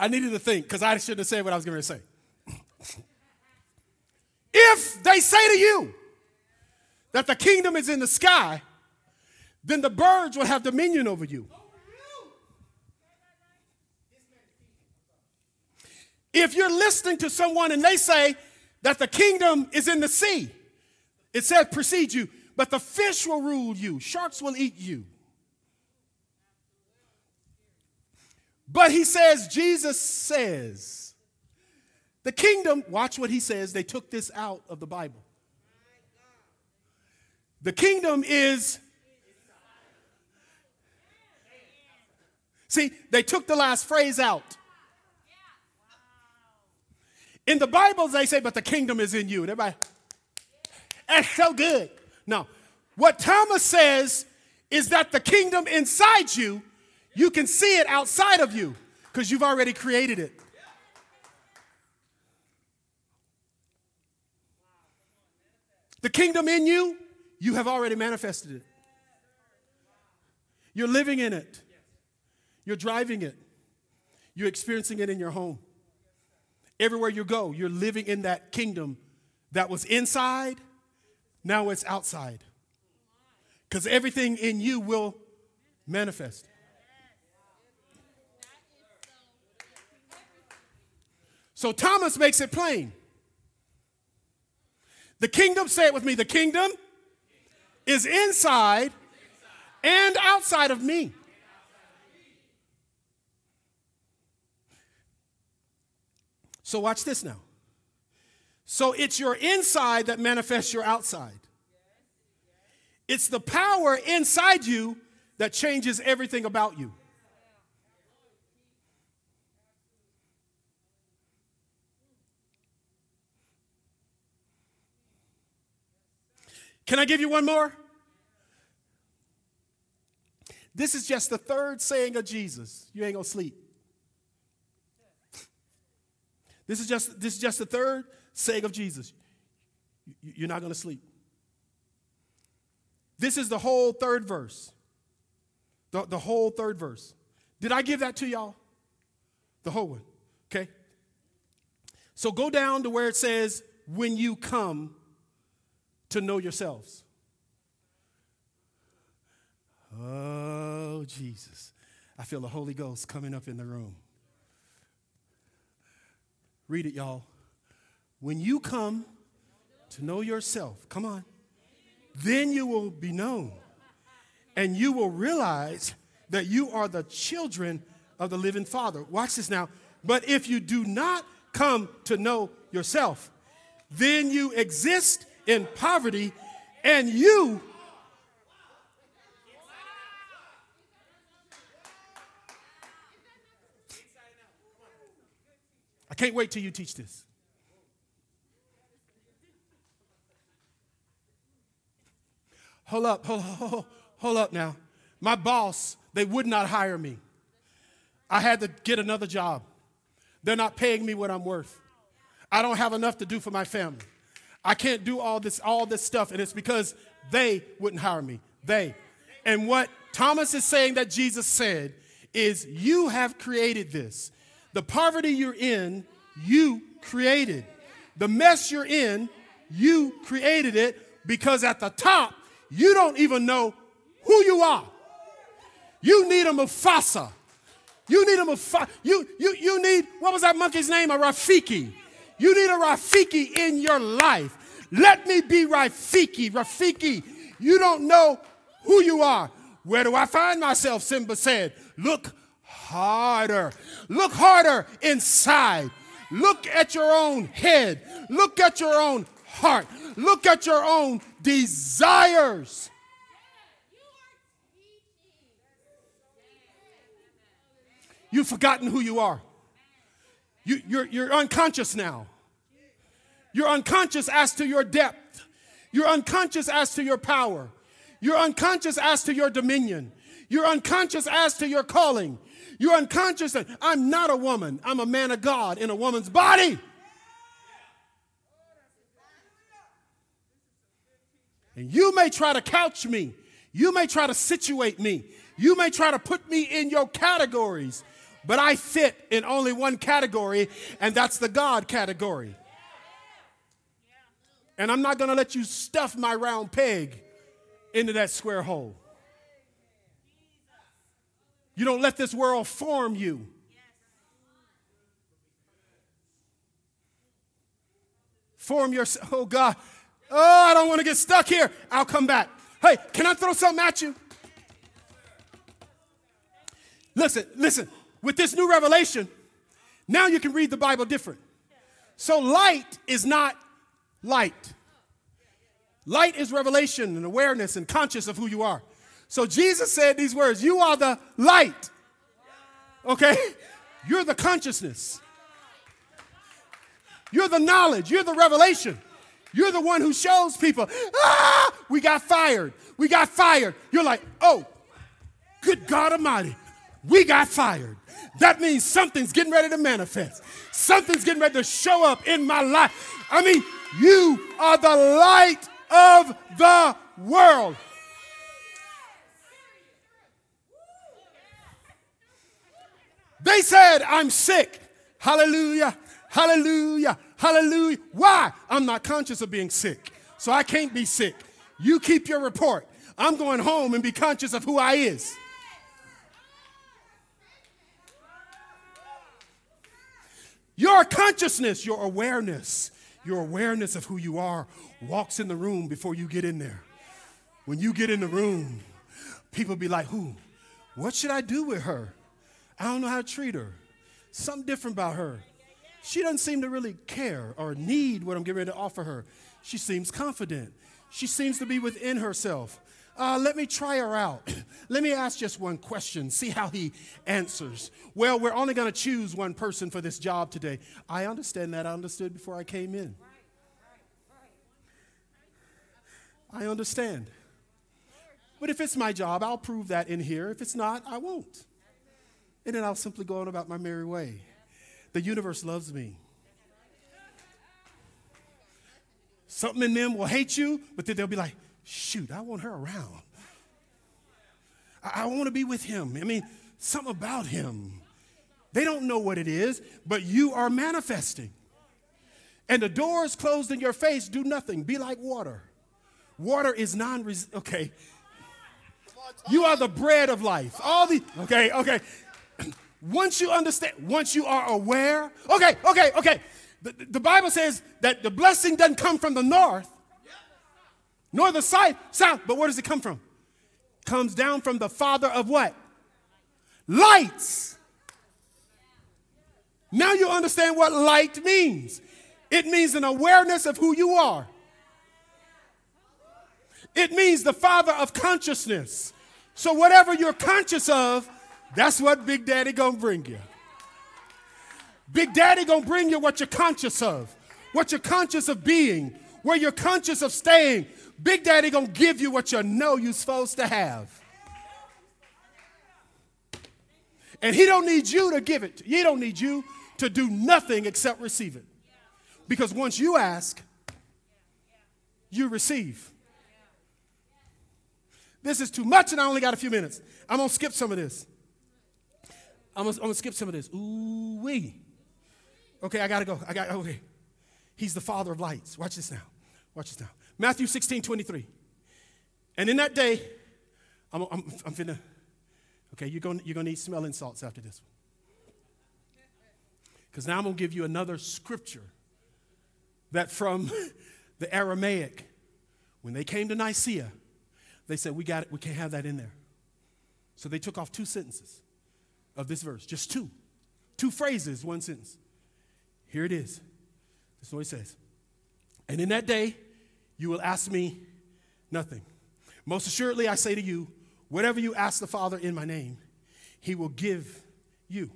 [0.00, 2.00] I needed to think because I shouldn't have said what I was going to say.
[4.54, 5.94] if they say to you,
[7.12, 8.62] that the kingdom is in the sky,
[9.64, 11.46] then the birds will have dominion over you.
[16.32, 18.36] If you're listening to someone and they say
[18.82, 20.50] that the kingdom is in the sea,
[21.32, 25.04] it says precede you, but the fish will rule you, sharks will eat you.
[28.72, 31.14] But he says, Jesus says,
[32.22, 35.24] the kingdom, watch what he says, they took this out of the Bible.
[37.62, 38.78] The kingdom is.
[42.68, 44.56] See, they took the last phrase out.
[47.46, 49.42] In the Bibles, they say, but the kingdom is in you.
[49.42, 49.74] And everybody,
[51.08, 51.90] that's so good.
[52.26, 52.46] No.
[52.94, 54.24] What Thomas says
[54.70, 56.62] is that the kingdom inside you,
[57.14, 58.76] you can see it outside of you
[59.12, 60.32] because you've already created it.
[66.02, 66.96] The kingdom in you,
[67.40, 68.62] you have already manifested it.
[70.74, 71.60] You're living in it.
[72.64, 73.34] You're driving it.
[74.34, 75.58] You're experiencing it in your home.
[76.78, 78.98] Everywhere you go, you're living in that kingdom
[79.52, 80.58] that was inside,
[81.42, 82.44] now it's outside.
[83.68, 85.16] Because everything in you will
[85.86, 86.46] manifest.
[91.54, 92.92] So Thomas makes it plain.
[95.18, 96.70] The kingdom, say it with me, the kingdom
[97.86, 98.92] is inside
[99.82, 101.12] and outside of me.
[106.62, 107.40] So, watch this now.
[108.64, 111.40] So, it's your inside that manifests your outside.
[113.08, 114.96] It's the power inside you
[115.38, 116.92] that changes everything about you.
[126.90, 127.72] Can I give you one more?
[130.74, 132.90] This is just the third saying of Jesus.
[132.92, 133.54] You ain't gonna sleep.
[136.66, 139.12] This is just, this is just the third saying of Jesus.
[140.20, 141.00] You're not to sleep.
[143.20, 144.72] This is the whole third verse.
[145.92, 147.14] The, the whole third verse.
[147.60, 148.56] Did I give that to y'all?
[149.62, 150.02] The whole one.
[150.50, 150.68] Okay?
[152.16, 154.96] So go down to where it says, when you come
[156.10, 157.02] to know yourselves.
[159.98, 161.72] Oh, Jesus.
[162.18, 163.96] I feel the Holy Ghost coming up in the room.
[166.68, 167.24] Read it, y'all.
[168.20, 169.04] When you come
[169.90, 171.24] to know yourself, come on,
[172.14, 173.52] then you will be known.
[174.56, 175.94] And you will realize
[176.28, 177.82] that you are the children
[178.18, 179.02] of the living Father.
[179.04, 179.68] Watch this now.
[180.04, 183.30] But if you do not come to know yourself,
[183.90, 186.32] then you exist in poverty
[186.84, 187.60] and you
[196.08, 197.24] I can't wait till you teach this.
[202.84, 203.84] Hold up, hold, hold,
[204.18, 204.76] hold up now.
[205.20, 207.16] My boss, they would not hire me.
[208.28, 209.62] I had to get another job.
[210.42, 211.80] They're not paying me what I'm worth.
[212.50, 214.04] I don't have enough to do for my family.
[214.64, 216.94] I can't do all this, all this stuff, and it's because
[217.30, 218.40] they wouldn't hire me.
[218.64, 218.94] They.
[219.44, 221.94] And what Thomas is saying that Jesus said
[222.34, 224.32] is, You have created this.
[224.72, 226.04] The poverty you're in,
[226.44, 227.64] you created.
[228.16, 229.28] The mess you're in,
[229.70, 232.34] you created it because at the top,
[232.70, 233.74] you don't even know
[234.24, 234.84] who you are.
[236.02, 237.30] You need a Mufasa.
[238.08, 238.88] You need a Mufasa.
[239.02, 241.10] You, you, you need, what was that monkey's name?
[241.10, 241.92] A Rafiki.
[242.40, 244.86] You need a Rafiki in your life.
[244.90, 246.50] Let me be Rafiki.
[246.50, 247.22] Rafiki,
[247.58, 248.40] you don't know
[248.84, 249.50] who you are.
[249.84, 251.02] Where do I find myself?
[251.02, 252.32] Simba said, Look
[252.62, 253.72] harder.
[254.08, 255.90] Look harder inside.
[256.30, 258.00] Look at your own head.
[258.30, 259.86] Look at your own heart.
[260.16, 262.88] Look at your own desires.
[268.30, 269.42] You've forgotten who you are.
[270.64, 272.26] You, are you're, you're unconscious now.
[273.52, 275.44] You're unconscious as to your depth.
[275.92, 277.68] You're unconscious as to your power.
[278.20, 280.12] You're unconscious as to your dominion.
[280.48, 282.38] You're unconscious as to your calling.
[282.78, 284.80] You're unconscious that I'm not a woman.
[284.84, 286.78] I'm a man of God in a woman's body.
[291.76, 293.32] And you may try to couch me.
[293.72, 295.24] You may try to situate me.
[295.56, 298.02] You may try to put me in your categories.
[298.46, 300.68] But I fit in only one category,
[301.00, 302.56] and that's the God category.
[304.78, 307.22] And I'm not going to let you stuff my round peg
[307.92, 308.96] into that square hole.
[311.74, 313.46] You don't let this world form you.
[318.56, 319.32] Form yourself.
[319.32, 319.76] oh God,
[320.30, 321.70] oh, I don't want to get stuck here.
[321.90, 322.48] I'll come back.
[322.80, 324.14] Hey, can I throw something at you?
[327.14, 327.88] Listen, listen,
[328.22, 329.28] with this new revelation,
[330.08, 331.40] now you can read the Bible different.
[332.16, 333.56] So light is not
[334.22, 334.74] light.
[336.06, 338.82] Light is revelation and awareness and conscious of who you are.
[339.28, 341.90] So Jesus said these words You are the light.
[343.06, 343.36] Okay?
[344.08, 345.20] You're the consciousness.
[347.32, 348.10] You're the knowledge.
[348.10, 348.98] You're the revelation.
[349.52, 352.72] You're the one who shows people, ah, we got fired.
[352.96, 353.74] We got fired.
[353.90, 354.64] You're like, oh,
[355.60, 356.54] good God Almighty,
[357.04, 357.96] we got fired.
[358.38, 360.42] That means something's getting ready to manifest.
[360.72, 363.26] Something's getting ready to show up in my life.
[363.30, 363.62] I mean,
[364.00, 367.76] you are the light of the world.
[373.42, 374.80] They said, I'm sick.
[375.18, 375.96] Hallelujah,
[376.30, 377.98] hallelujah, hallelujah.
[378.12, 378.52] Why?
[378.70, 381.34] I'm not conscious of being sick, so I can't be sick.
[381.78, 382.86] You keep your report.
[383.18, 385.36] I'm going home and be conscious of who I is.
[390.80, 392.90] Your consciousness, your awareness,
[393.22, 394.66] your awareness of who you are
[395.02, 396.82] walks in the room before you get in there.
[397.66, 398.80] When you get in the room,
[399.52, 400.34] people be like, Who?
[400.94, 402.14] What should I do with her?
[402.78, 403.74] I don't know how to treat her.
[404.32, 405.40] Something different about her.
[406.02, 409.26] She doesn't seem to really care or need what I'm getting ready to offer her.
[409.60, 410.72] She seems confident.
[411.10, 412.80] She seems to be within herself.
[413.20, 414.50] Uh, let me try her out.
[414.88, 416.90] let me ask just one question, see how he
[417.26, 417.90] answers.
[418.14, 420.78] Well, we're only going to choose one person for this job today.
[421.06, 421.86] I understand that.
[421.86, 423.14] I understood before I came in.
[426.50, 427.26] I understand.
[428.58, 430.50] But if it's my job, I'll prove that in here.
[430.50, 431.66] If it's not, I won't.
[432.64, 434.40] And then I'll simply go on about my merry way.
[435.12, 436.16] The universe loves me.
[439.46, 441.54] Something in them will hate you, but then they'll be like,
[441.84, 443.22] shoot, I want her around.
[445.02, 446.16] I, I want to be with him.
[446.20, 446.46] I mean,
[446.78, 448.00] something about him.
[448.72, 451.52] They don't know what it is, but you are manifesting.
[452.68, 454.84] And the doors closed in your face do nothing.
[454.84, 455.62] Be like water.
[456.38, 457.90] Water is non okay.
[459.48, 460.80] You are the bread of life.
[460.82, 462.00] All the okay, okay.
[463.02, 466.40] Once you understand, once you are aware, okay, okay, okay.
[466.82, 469.88] The, the Bible says that the blessing doesn't come from the north,
[471.32, 473.20] nor the south, south, but where does it come from?
[474.04, 475.74] Comes down from the Father of what?
[476.88, 477.78] Lights.
[479.92, 482.00] Now you understand what light means.
[482.50, 484.46] It means an awareness of who you are.
[486.94, 489.12] It means the Father of consciousness.
[489.54, 491.28] So whatever you're conscious of,
[491.74, 493.38] that's what Big Daddy gonna bring you.
[495.12, 497.34] Big Daddy gonna bring you what you're conscious of,
[497.72, 500.86] what you're conscious of being, where you're conscious of staying.
[501.22, 504.20] Big Daddy gonna give you what you know you're supposed to have.
[507.42, 508.82] And he don't need you to give it.
[508.84, 509.64] He don't need you
[509.98, 511.64] to do nothing except receive it.
[512.48, 513.62] Because once you ask,
[515.30, 516.10] you receive.
[518.42, 520.00] This is too much, and I only got a few minutes.
[520.28, 521.26] I'm gonna skip some of this.
[522.74, 523.68] I'm gonna, I'm gonna skip some of this.
[523.74, 524.74] Ooh wee.
[525.82, 526.38] Okay, I gotta go.
[526.46, 527.00] I got okay.
[527.76, 528.76] He's the father of lights.
[528.78, 529.22] Watch this now.
[529.74, 530.10] Watch this now.
[530.40, 531.46] Matthew 16, 23.
[532.56, 533.20] And in that day,
[534.10, 534.98] I'm, I'm, I'm finna,
[535.94, 539.22] okay, you're gonna, you're gonna need smelling salts after this one.
[540.10, 541.82] Because now I'm gonna give you another scripture
[543.12, 543.70] that from
[544.38, 545.28] the Aramaic,
[546.00, 547.12] when they came to Nicaea,
[547.86, 549.32] they said, we got it, we can't have that in there.
[550.36, 551.60] So they took off two sentences
[552.34, 553.28] of this verse, just two.
[553.98, 555.18] Two phrases, one sentence.
[556.06, 556.62] Here it is.
[557.40, 557.94] This is what he says.
[558.88, 559.56] And in that day,
[560.20, 561.00] you will ask me
[561.70, 562.02] nothing.
[562.66, 563.88] Most assuredly, I say to you,
[564.28, 565.96] whatever you ask the Father in my name,
[566.60, 567.42] he will give
[567.88, 568.10] you.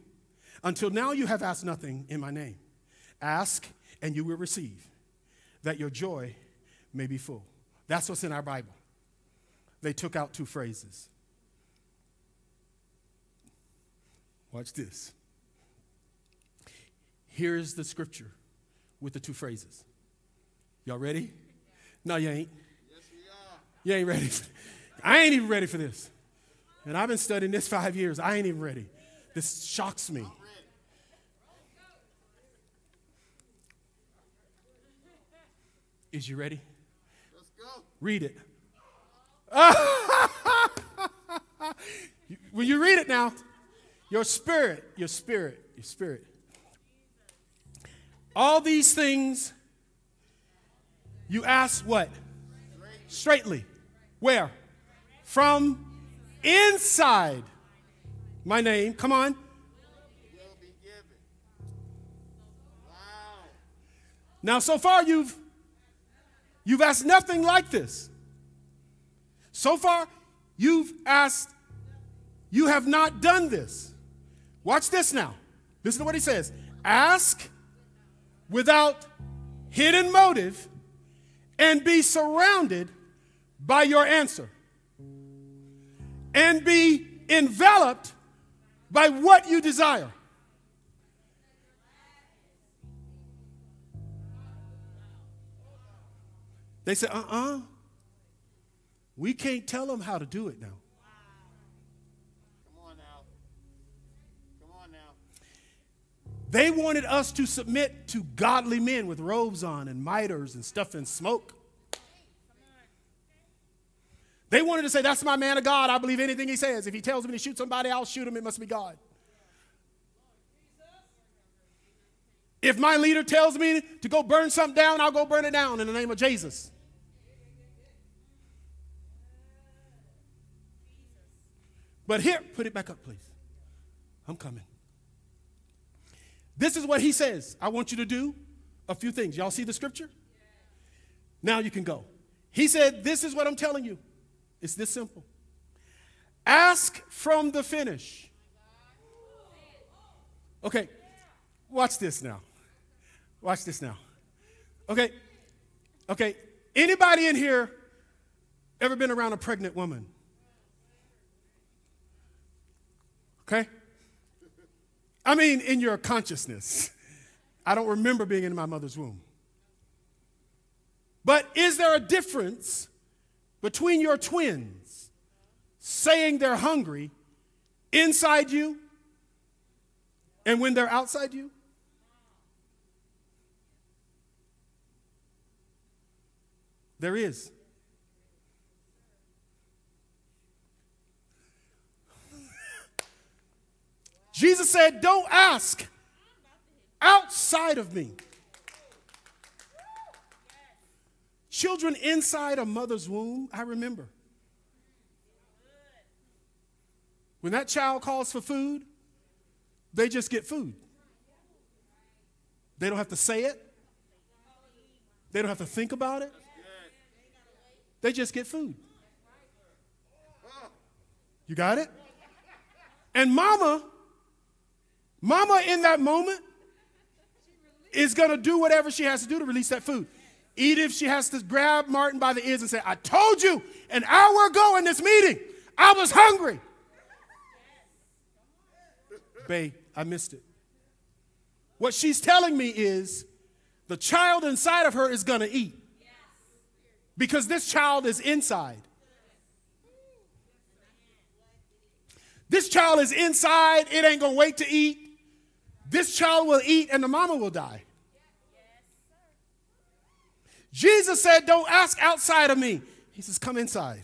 [0.62, 2.56] Until now, you have asked nothing in my name.
[3.22, 3.66] Ask,
[4.02, 4.86] and you will receive,
[5.62, 6.36] that your joy
[6.92, 7.42] may be full.
[7.88, 8.74] That's what's in our Bible.
[9.80, 11.08] They took out two phrases.
[14.52, 15.10] Watch this.
[17.28, 18.30] Here's the scripture
[19.00, 19.84] with the two phrases.
[20.84, 21.32] Y'all ready?
[22.04, 22.48] No, you ain't.
[22.90, 23.58] Yes, we are.
[23.84, 24.30] You ain't ready.
[25.02, 26.10] I ain't even ready for this.
[26.84, 28.18] And I've been studying this five years.
[28.18, 28.86] I ain't even ready.
[29.34, 30.26] This shocks me.
[36.12, 36.60] Is you ready?
[37.34, 37.82] Let's go.
[38.00, 38.36] Read it.
[42.52, 43.32] when you read it now,
[44.10, 46.24] Your spirit, your spirit, your spirit.
[48.36, 49.52] All these things
[51.28, 52.08] you ask what?
[53.08, 53.64] Straightly.
[54.20, 54.50] Where?
[55.24, 56.02] From
[56.42, 57.42] inside.
[58.44, 59.36] My name, come on.
[64.42, 65.34] Now, so far you've
[66.64, 68.10] you've asked nothing like this.
[69.52, 70.06] So far,
[70.58, 71.48] you've asked,
[72.50, 73.92] you have not done this.
[74.62, 75.34] Watch this now.
[75.82, 76.52] Listen to what he says.
[76.84, 77.48] Ask
[78.50, 79.06] without
[79.70, 80.68] hidden motive
[81.58, 82.88] and be surrounded
[83.64, 84.48] by your answer.
[86.34, 88.12] And be enveloped
[88.90, 90.10] by what you desire.
[96.84, 97.60] They said, uh uh
[99.16, 100.68] We can't tell them how to do it now.
[102.66, 103.22] Come on now.
[104.60, 105.14] Come on now.
[106.54, 110.94] They wanted us to submit to godly men with robes on and miters and stuff
[110.94, 111.52] and smoke.
[114.50, 115.90] They wanted to say, That's my man of God.
[115.90, 116.86] I believe anything he says.
[116.86, 118.36] If he tells me to shoot somebody, I'll shoot him.
[118.36, 118.96] It must be God.
[122.62, 125.80] If my leader tells me to go burn something down, I'll go burn it down
[125.80, 126.70] in the name of Jesus.
[132.06, 133.16] But here, put it back up, please.
[134.28, 134.62] I'm coming.
[136.56, 137.56] This is what he says.
[137.60, 138.34] I want you to do
[138.88, 139.36] a few things.
[139.36, 140.08] Y'all see the scripture?
[141.42, 142.04] Now you can go.
[142.52, 143.98] He said, This is what I'm telling you.
[144.60, 145.24] It's this simple.
[146.46, 148.30] Ask from the finish.
[150.62, 150.88] Okay,
[151.70, 152.40] watch this now.
[153.40, 153.98] Watch this now.
[154.88, 155.10] Okay,
[156.08, 156.36] okay.
[156.74, 157.70] Anybody in here
[158.80, 160.06] ever been around a pregnant woman?
[163.46, 163.68] Okay?
[165.24, 166.90] I mean, in your consciousness.
[167.66, 169.20] I don't remember being in my mother's womb.
[171.24, 172.88] But is there a difference
[173.62, 175.10] between your twins
[175.78, 177.10] saying they're hungry
[177.92, 178.78] inside you
[180.44, 181.50] and when they're outside you?
[187.00, 187.50] There is.
[194.34, 195.86] Jesus said, Don't ask
[197.00, 198.10] outside of me.
[201.48, 204.08] Children inside a mother's womb, I remember.
[207.40, 208.82] When that child calls for food,
[209.92, 210.74] they just get food.
[212.78, 213.62] They don't have to say it,
[215.30, 216.32] they don't have to think about it.
[218.00, 218.74] They just get food.
[221.46, 221.88] You got it?
[223.14, 223.84] And mama
[225.24, 226.38] Mama, in that moment,
[227.94, 230.06] is going to do whatever she has to do to release that food.
[230.54, 234.04] If she has to grab Martin by the ears and say, I told you an
[234.04, 235.38] hour ago in this meeting,
[235.78, 236.60] I was hungry.
[239.48, 240.42] Babe, I missed it.
[241.78, 243.24] What she's telling me is
[243.88, 245.74] the child inside of her is going to eat
[247.16, 248.82] because this child is inside.
[252.50, 255.00] This child is inside, it ain't going to wait to eat.
[255.88, 257.82] This child will eat and the mama will die.
[260.72, 262.82] Jesus said, Don't ask outside of me.
[263.12, 264.02] He says, Come inside.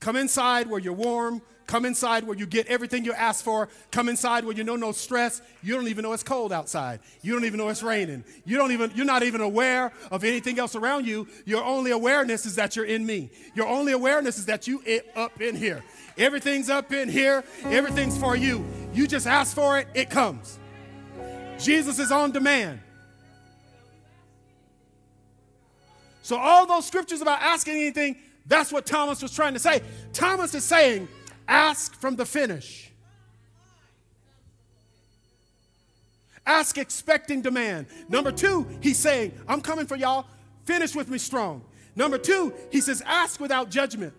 [0.00, 1.40] Come inside where you're warm.
[1.66, 3.68] Come inside where you get everything you ask for.
[3.92, 5.40] Come inside where you know no stress.
[5.62, 7.00] You don't even know it's cold outside.
[7.22, 8.24] You don't even know it's raining.
[8.44, 11.28] You don't even, you're not even aware of anything else around you.
[11.46, 13.30] Your only awareness is that you're in me.
[13.54, 14.82] Your only awareness is that you
[15.14, 15.82] up in here.
[16.18, 17.44] Everything's up in here.
[17.64, 18.64] Everything's for you.
[18.92, 20.58] You just ask for it, it comes.
[21.58, 22.80] Jesus is on demand.
[26.22, 29.82] So, all those scriptures about asking anything, that's what Thomas was trying to say.
[30.12, 31.08] Thomas is saying,
[31.48, 32.90] ask from the finish.
[36.46, 37.86] Ask expecting demand.
[38.08, 40.26] Number two, he's saying, I'm coming for y'all.
[40.64, 41.64] Finish with me strong.
[41.94, 44.12] Number two, he says, ask without judgment.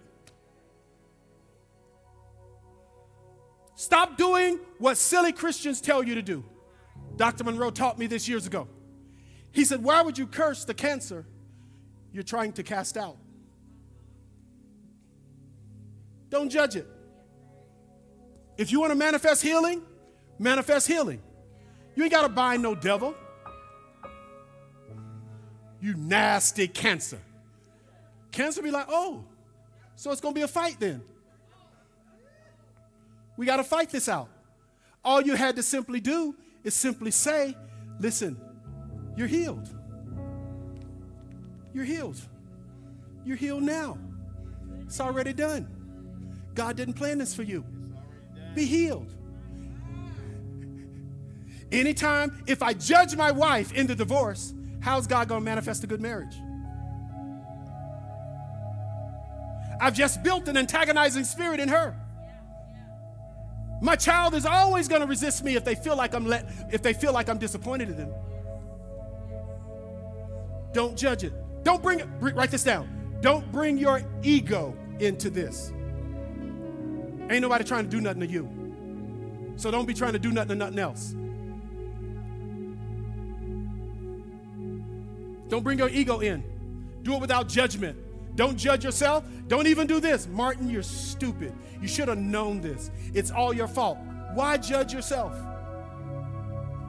[3.76, 6.44] Stop doing what silly Christians tell you to do.
[7.16, 7.44] Dr.
[7.44, 8.68] Munroe taught me this years ago.
[9.52, 11.26] He said, Why would you curse the cancer
[12.12, 13.18] you're trying to cast out?
[16.30, 16.88] Don't judge it.
[18.58, 19.84] If you want to manifest healing,
[20.40, 21.22] manifest healing.
[21.96, 23.16] You ain't got to bind no devil.
[25.80, 27.20] You nasty cancer.
[28.32, 29.26] Cancer be like, oh,
[29.96, 31.04] so it's going to be a fight then.
[33.38, 34.30] We got to fight this out.
[35.04, 37.56] all you had to simply do is simply say,
[38.00, 38.40] Listen,
[39.16, 39.70] you're healed.
[41.74, 42.20] You're healed.
[43.26, 43.98] You're healed now.
[44.82, 45.68] It's already done.
[46.54, 47.66] God didn't plan this for you.
[48.56, 49.12] Be healed.
[51.72, 55.88] Anytime, if I judge my wife in the divorce, how's God going to manifest a
[55.88, 56.36] good marriage?
[59.82, 61.96] I've just built an antagonizing spirit in her.
[63.84, 66.82] My child is always going to resist me if they feel like I'm let, if
[66.82, 68.14] they feel like I'm disappointed in them.
[70.72, 71.34] Don't judge it.
[71.64, 72.08] Don't bring it.
[72.22, 73.18] Write this down.
[73.20, 75.74] Don't bring your ego into this.
[77.30, 79.54] Ain't nobody trying to do nothing to you.
[79.58, 81.14] So don't be trying to do nothing to nothing else.
[85.50, 86.42] Don't bring your ego in.
[87.02, 87.98] Do it without judgment.
[88.36, 89.26] Don't judge yourself.
[89.48, 90.28] Don't even do this.
[90.28, 91.54] Martin, you're stupid.
[91.82, 92.90] You should have known this.
[93.14, 93.98] It's all your fault.
[94.34, 95.38] Why judge yourself?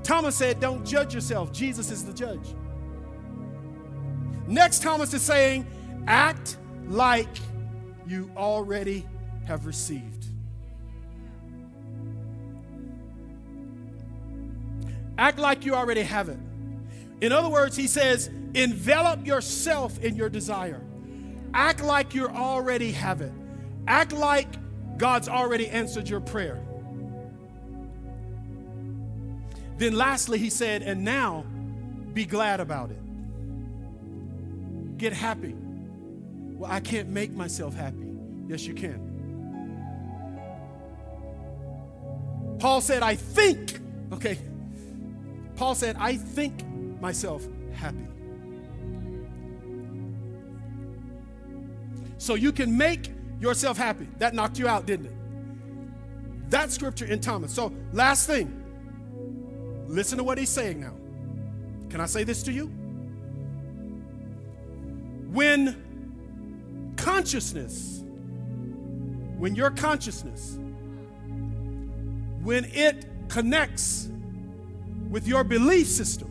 [0.02, 1.52] Thomas said, Don't judge yourself.
[1.52, 2.54] Jesus is the judge.
[4.46, 5.66] Next, Thomas is saying,
[6.06, 7.28] Act like
[8.06, 9.06] you already
[9.46, 10.26] have received.
[15.16, 16.38] Act like you already have it.
[17.20, 20.80] In other words, he says, envelop yourself in your desire.
[21.54, 23.32] Act like you already have it.
[23.86, 24.48] Act like
[24.98, 26.60] God's already answered your prayer.
[29.78, 31.46] Then, lastly, he said, and now
[32.12, 32.98] be glad about it.
[34.98, 35.54] Get happy.
[35.56, 38.06] Well, I can't make myself happy.
[38.48, 39.12] Yes, you can.
[42.58, 43.78] Paul said, I think,
[44.12, 44.38] okay.
[45.56, 46.64] Paul said, I think
[47.00, 48.06] myself happy.
[52.24, 54.08] So you can make yourself happy.
[54.16, 56.50] That knocked you out, didn't it?
[56.50, 57.52] That scripture in Thomas.
[57.52, 58.64] So, last thing,
[59.86, 60.94] listen to what he's saying now.
[61.90, 62.68] Can I say this to you?
[65.32, 68.02] When consciousness,
[69.36, 70.56] when your consciousness,
[72.42, 74.08] when it connects
[75.10, 76.30] with your belief system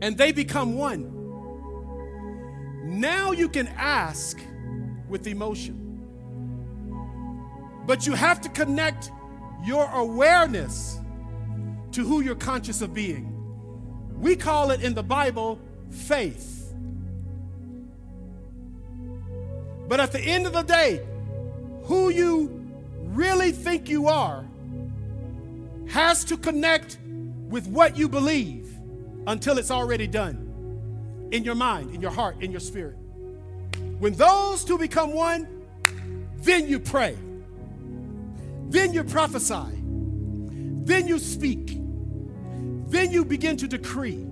[0.00, 1.19] and they become one,
[2.90, 4.38] now you can ask
[5.08, 5.76] with emotion.
[7.86, 9.12] But you have to connect
[9.64, 10.98] your awareness
[11.92, 13.26] to who you're conscious of being.
[14.20, 15.60] We call it in the Bible
[15.90, 16.74] faith.
[19.88, 21.06] But at the end of the day,
[21.84, 22.60] who you
[23.02, 24.44] really think you are
[25.88, 26.98] has to connect
[27.48, 28.68] with what you believe
[29.26, 30.49] until it's already done
[31.30, 32.96] in your mind, in your heart, in your spirit.
[33.98, 35.46] When those two become one,
[36.38, 37.16] then you pray,
[38.68, 39.82] then you prophesy,
[40.84, 41.78] then you speak,
[42.88, 44.24] then you begin to decree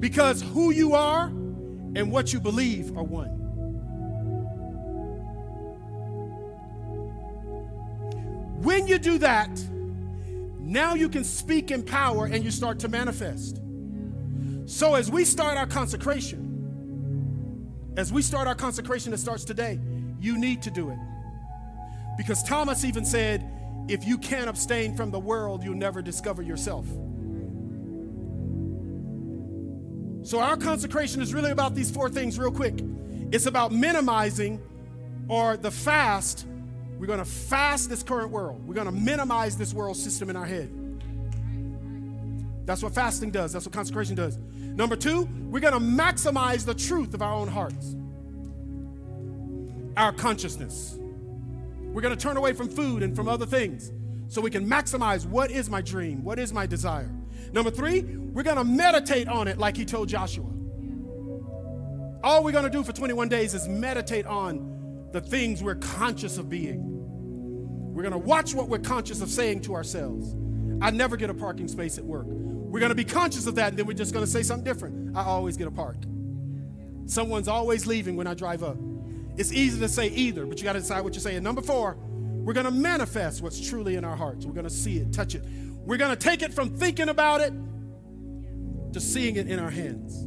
[0.00, 3.30] because who you are and what you believe are one.
[8.62, 9.50] When you do that,
[10.58, 13.62] now you can speak in power and you start to manifest.
[14.66, 16.52] So as we start our consecration,
[17.96, 19.80] as we start our consecration that starts today,
[20.20, 20.98] you need to do it.
[22.16, 23.48] Because Thomas even said,
[23.88, 26.84] if you can't abstain from the world, you'll never discover yourself.
[30.26, 32.80] So our consecration is really about these four things, real quick.
[33.30, 34.60] It's about minimizing
[35.28, 36.44] or the fast.
[36.98, 38.66] We're going to fast this current world.
[38.66, 40.85] We're going to minimize this world system in our head.
[42.66, 43.52] That's what fasting does.
[43.52, 44.36] That's what consecration does.
[44.36, 47.96] Number two, we're going to maximize the truth of our own hearts,
[49.96, 50.98] our consciousness.
[50.98, 53.92] We're going to turn away from food and from other things
[54.28, 57.10] so we can maximize what is my dream, what is my desire.
[57.52, 60.44] Number three, we're going to meditate on it like he told Joshua.
[62.22, 66.36] All we're going to do for 21 days is meditate on the things we're conscious
[66.36, 66.82] of being.
[67.94, 70.34] We're going to watch what we're conscious of saying to ourselves.
[70.82, 72.26] I never get a parking space at work.
[72.76, 74.62] We're going to be conscious of that, and then we're just going to say something
[74.62, 75.16] different.
[75.16, 75.96] I always get a park.
[77.06, 78.76] Someone's always leaving when I drive up.
[79.38, 81.42] It's easy to say either, but you got to decide what you're saying.
[81.42, 84.44] Number four, we're going to manifest what's truly in our hearts.
[84.44, 85.42] We're going to see it, touch it.
[85.86, 87.54] We're going to take it from thinking about it
[88.92, 90.24] to seeing it in our hands.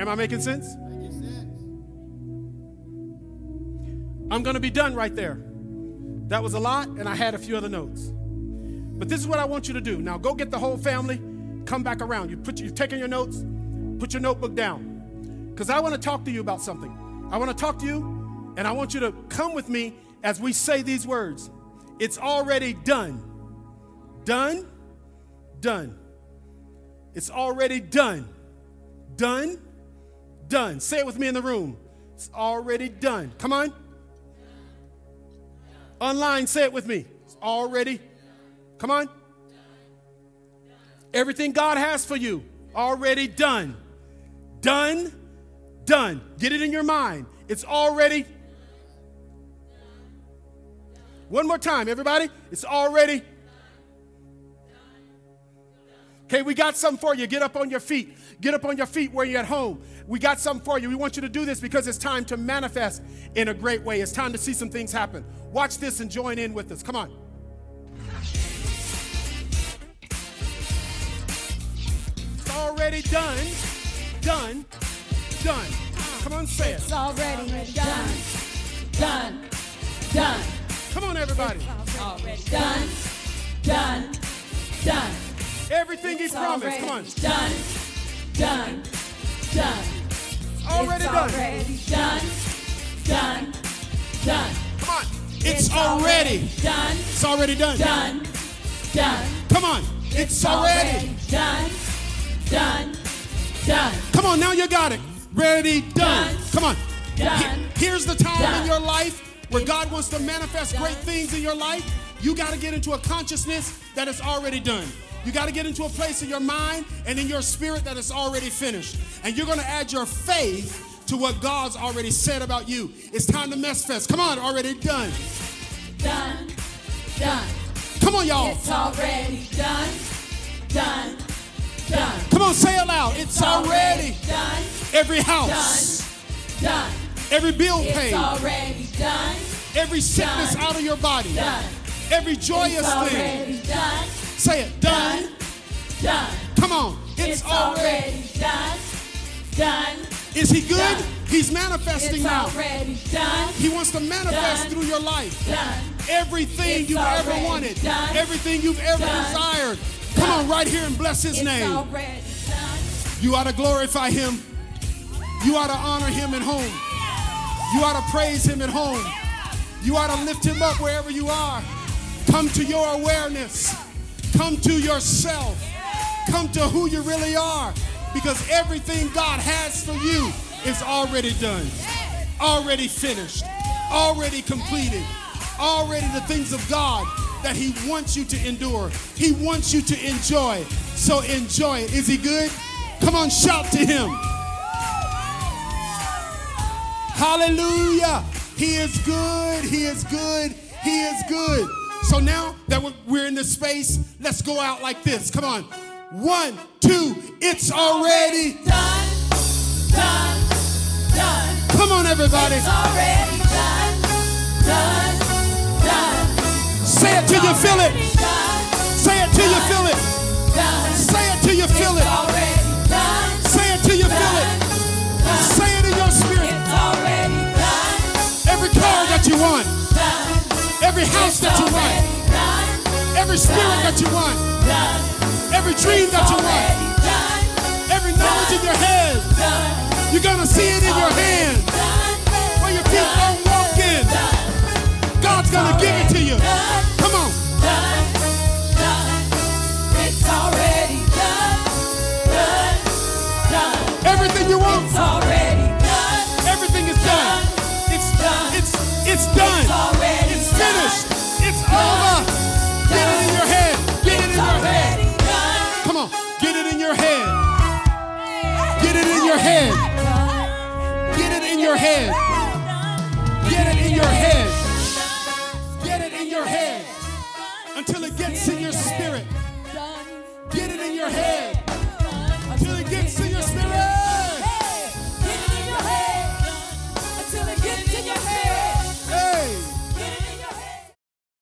[0.00, 0.72] Am I making sense?
[4.30, 5.44] I'm going to be done right there.
[6.28, 8.12] That was a lot, and I had a few other notes.
[8.96, 9.98] But this is what I want you to do.
[9.98, 11.20] Now go get the whole family,
[11.66, 12.30] come back around.
[12.30, 13.44] You put you've taken your notes,
[13.98, 15.48] put your notebook down.
[15.50, 17.28] Because I want to talk to you about something.
[17.30, 20.40] I want to talk to you And I want you to come with me as
[20.40, 21.50] we say these words.
[21.98, 23.22] It's already done.
[24.24, 24.66] Done.
[25.60, 25.98] Done.
[27.14, 28.28] It's already done.
[29.16, 29.60] Done.
[30.48, 30.80] Done.
[30.80, 31.76] Say it with me in the room.
[32.14, 33.32] It's already done.
[33.38, 33.72] Come on.
[36.00, 37.06] Online, say it with me.
[37.24, 38.00] It's already.
[38.78, 39.08] Come on.
[41.12, 42.42] Everything God has for you,
[42.74, 43.76] already done.
[44.60, 45.12] Done.
[45.84, 46.20] Done.
[46.38, 47.26] Get it in your mind.
[47.48, 48.26] It's already.
[51.28, 52.28] One more time, everybody.
[52.50, 53.22] It's already.
[56.24, 57.26] Okay, we got something for you.
[57.26, 58.16] Get up on your feet.
[58.40, 59.82] Get up on your feet where you're at home.
[60.06, 60.88] We got something for you.
[60.88, 63.02] We want you to do this because it's time to manifest
[63.34, 64.00] in a great way.
[64.00, 65.24] It's time to see some things happen.
[65.50, 66.82] Watch this and join in with us.
[66.82, 67.10] Come on.
[72.36, 73.46] It's already done.
[74.20, 74.66] Done.
[75.42, 75.66] Done.
[76.22, 76.80] Come on, say it.
[76.80, 78.10] It's already done.
[78.92, 79.40] Done.
[80.12, 80.40] Done.
[80.92, 81.60] Come on, everybody.
[81.98, 82.88] Already done.
[83.62, 84.12] Done.
[84.84, 85.12] Done.
[85.70, 86.78] Everything he promised.
[86.78, 87.04] Come on.
[87.20, 87.52] Done.
[88.34, 88.82] Done.
[89.54, 89.84] Done.
[90.68, 91.30] Already it's done.
[91.30, 92.22] Already done.
[93.04, 93.52] Done.
[94.24, 94.54] Done.
[94.80, 95.04] Come on.
[95.40, 96.48] It's already.
[96.62, 96.96] done.
[96.96, 97.78] It's already done.
[97.78, 98.22] Done.
[98.92, 99.26] Done.
[99.50, 99.82] Come on.
[100.10, 101.14] It's already.
[101.30, 101.70] done.
[102.50, 102.96] Done.
[103.66, 103.92] Done.
[104.12, 105.00] Come on, now you got it.
[105.34, 106.36] Ready, done.
[106.52, 106.76] Come on.
[107.16, 107.60] Done.
[107.76, 109.20] He- Here's the time in your life
[109.50, 111.84] where God wants to manifest great things in your life.
[112.20, 114.86] You got to get into a consciousness that it's already done.
[115.24, 117.96] You got to get into a place in your mind and in your spirit that
[117.96, 118.96] it's already finished.
[119.24, 122.90] And you're going to add your faith to what God's already said about you.
[123.12, 124.08] It's time to mess fest.
[124.08, 125.10] Come on, already done.
[125.98, 126.48] Done.
[127.18, 127.48] Done.
[128.00, 128.50] Come on, y'all.
[128.52, 129.88] It's already done.
[130.68, 131.16] Done.
[131.88, 132.20] Done.
[132.30, 133.14] Come on, say it loud.
[133.16, 134.62] It's already done.
[134.94, 136.00] every house,
[136.60, 136.90] Done.
[137.30, 139.36] every bill It's paid, already done.
[139.76, 140.62] every sickness done.
[140.64, 141.64] out of your body, Done.
[142.10, 143.58] every joyous thing.
[143.60, 144.23] It's thing.
[144.44, 144.78] Say it.
[144.80, 145.30] Done.
[146.02, 146.30] Done.
[146.56, 146.98] Come on.
[147.16, 148.22] It's, It's already.
[148.38, 148.78] done.
[149.56, 149.96] Done.
[150.34, 150.76] Is he good?
[150.76, 151.02] done.
[151.28, 152.44] He's manifesting It's now.
[152.48, 153.48] already done.
[153.54, 154.70] He wants to manifest done.
[154.72, 155.46] through your life.
[155.46, 155.78] Done.
[156.10, 158.14] Everything It's you've ever wanted, done.
[158.14, 159.78] everything you've ever desired.
[160.16, 161.72] Come on, right here and bless his It's name.
[161.72, 162.78] already done.
[163.22, 164.42] You ought to glorify him.
[165.46, 166.70] You ought to honor him at home.
[167.74, 169.02] You ought to praise him at home.
[169.82, 171.62] You ought to lift him up wherever you are.
[172.26, 173.74] Come to your awareness.
[174.36, 175.56] Come to yourself.
[176.28, 177.72] Come to who you really are.
[178.12, 180.32] Because everything God has for you
[180.68, 181.66] is already done,
[182.40, 183.44] already finished,
[183.92, 185.04] already completed,
[185.60, 187.06] already the things of God
[187.44, 188.90] that He wants you to endure.
[189.14, 190.64] He wants you to enjoy.
[190.94, 191.94] So enjoy it.
[191.94, 192.50] Is He good?
[193.00, 194.08] Come on, shout to Him.
[197.14, 198.24] Hallelujah.
[198.56, 199.64] He is good.
[199.64, 200.52] He is good.
[200.82, 201.83] He is good.
[202.08, 205.30] So now that we're- in this space, let's go out like this.
[205.30, 205.62] Come on.
[206.12, 208.52] One, two, it's already.
[208.64, 209.08] Done.
[209.90, 210.40] Done.
[211.14, 211.56] Done.
[211.70, 212.56] Come on, everybody.
[212.56, 213.94] It's already done.
[214.68, 215.18] Done.
[215.82, 216.86] Done.
[216.86, 217.92] Say it till you feel it.
[218.96, 219.98] Say it till you feel it.
[220.94, 222.12] Say it till you feel It's it.
[222.12, 223.42] already done.
[223.44, 224.48] Say it till you feel it.
[225.56, 226.52] Say it in your spirit.
[226.52, 228.52] It's already done.
[228.54, 229.66] Every car that you want.
[230.84, 231.96] Every house that you want,
[233.16, 234.36] every spirit that you want,
[235.56, 236.76] every dream that you want,
[237.90, 239.16] every knowledge in your head.
[240.12, 241.56] You're gonna see it in your hand.
[242.60, 244.04] Where your feet don't walk in.
[245.22, 246.36] God's gonna give it to you.
[247.00, 247.30] Come on.
[250.04, 251.64] It's already done.
[252.28, 252.76] Done.
[253.50, 254.06] Done.
[254.12, 254.84] Everything you want,
[271.64, 272.12] your head.
[273.48, 275.82] Get it in your head.
[275.82, 276.84] Get it in your head
[277.74, 279.24] until it gets in your spirit.
[280.50, 281.53] Get it in your head.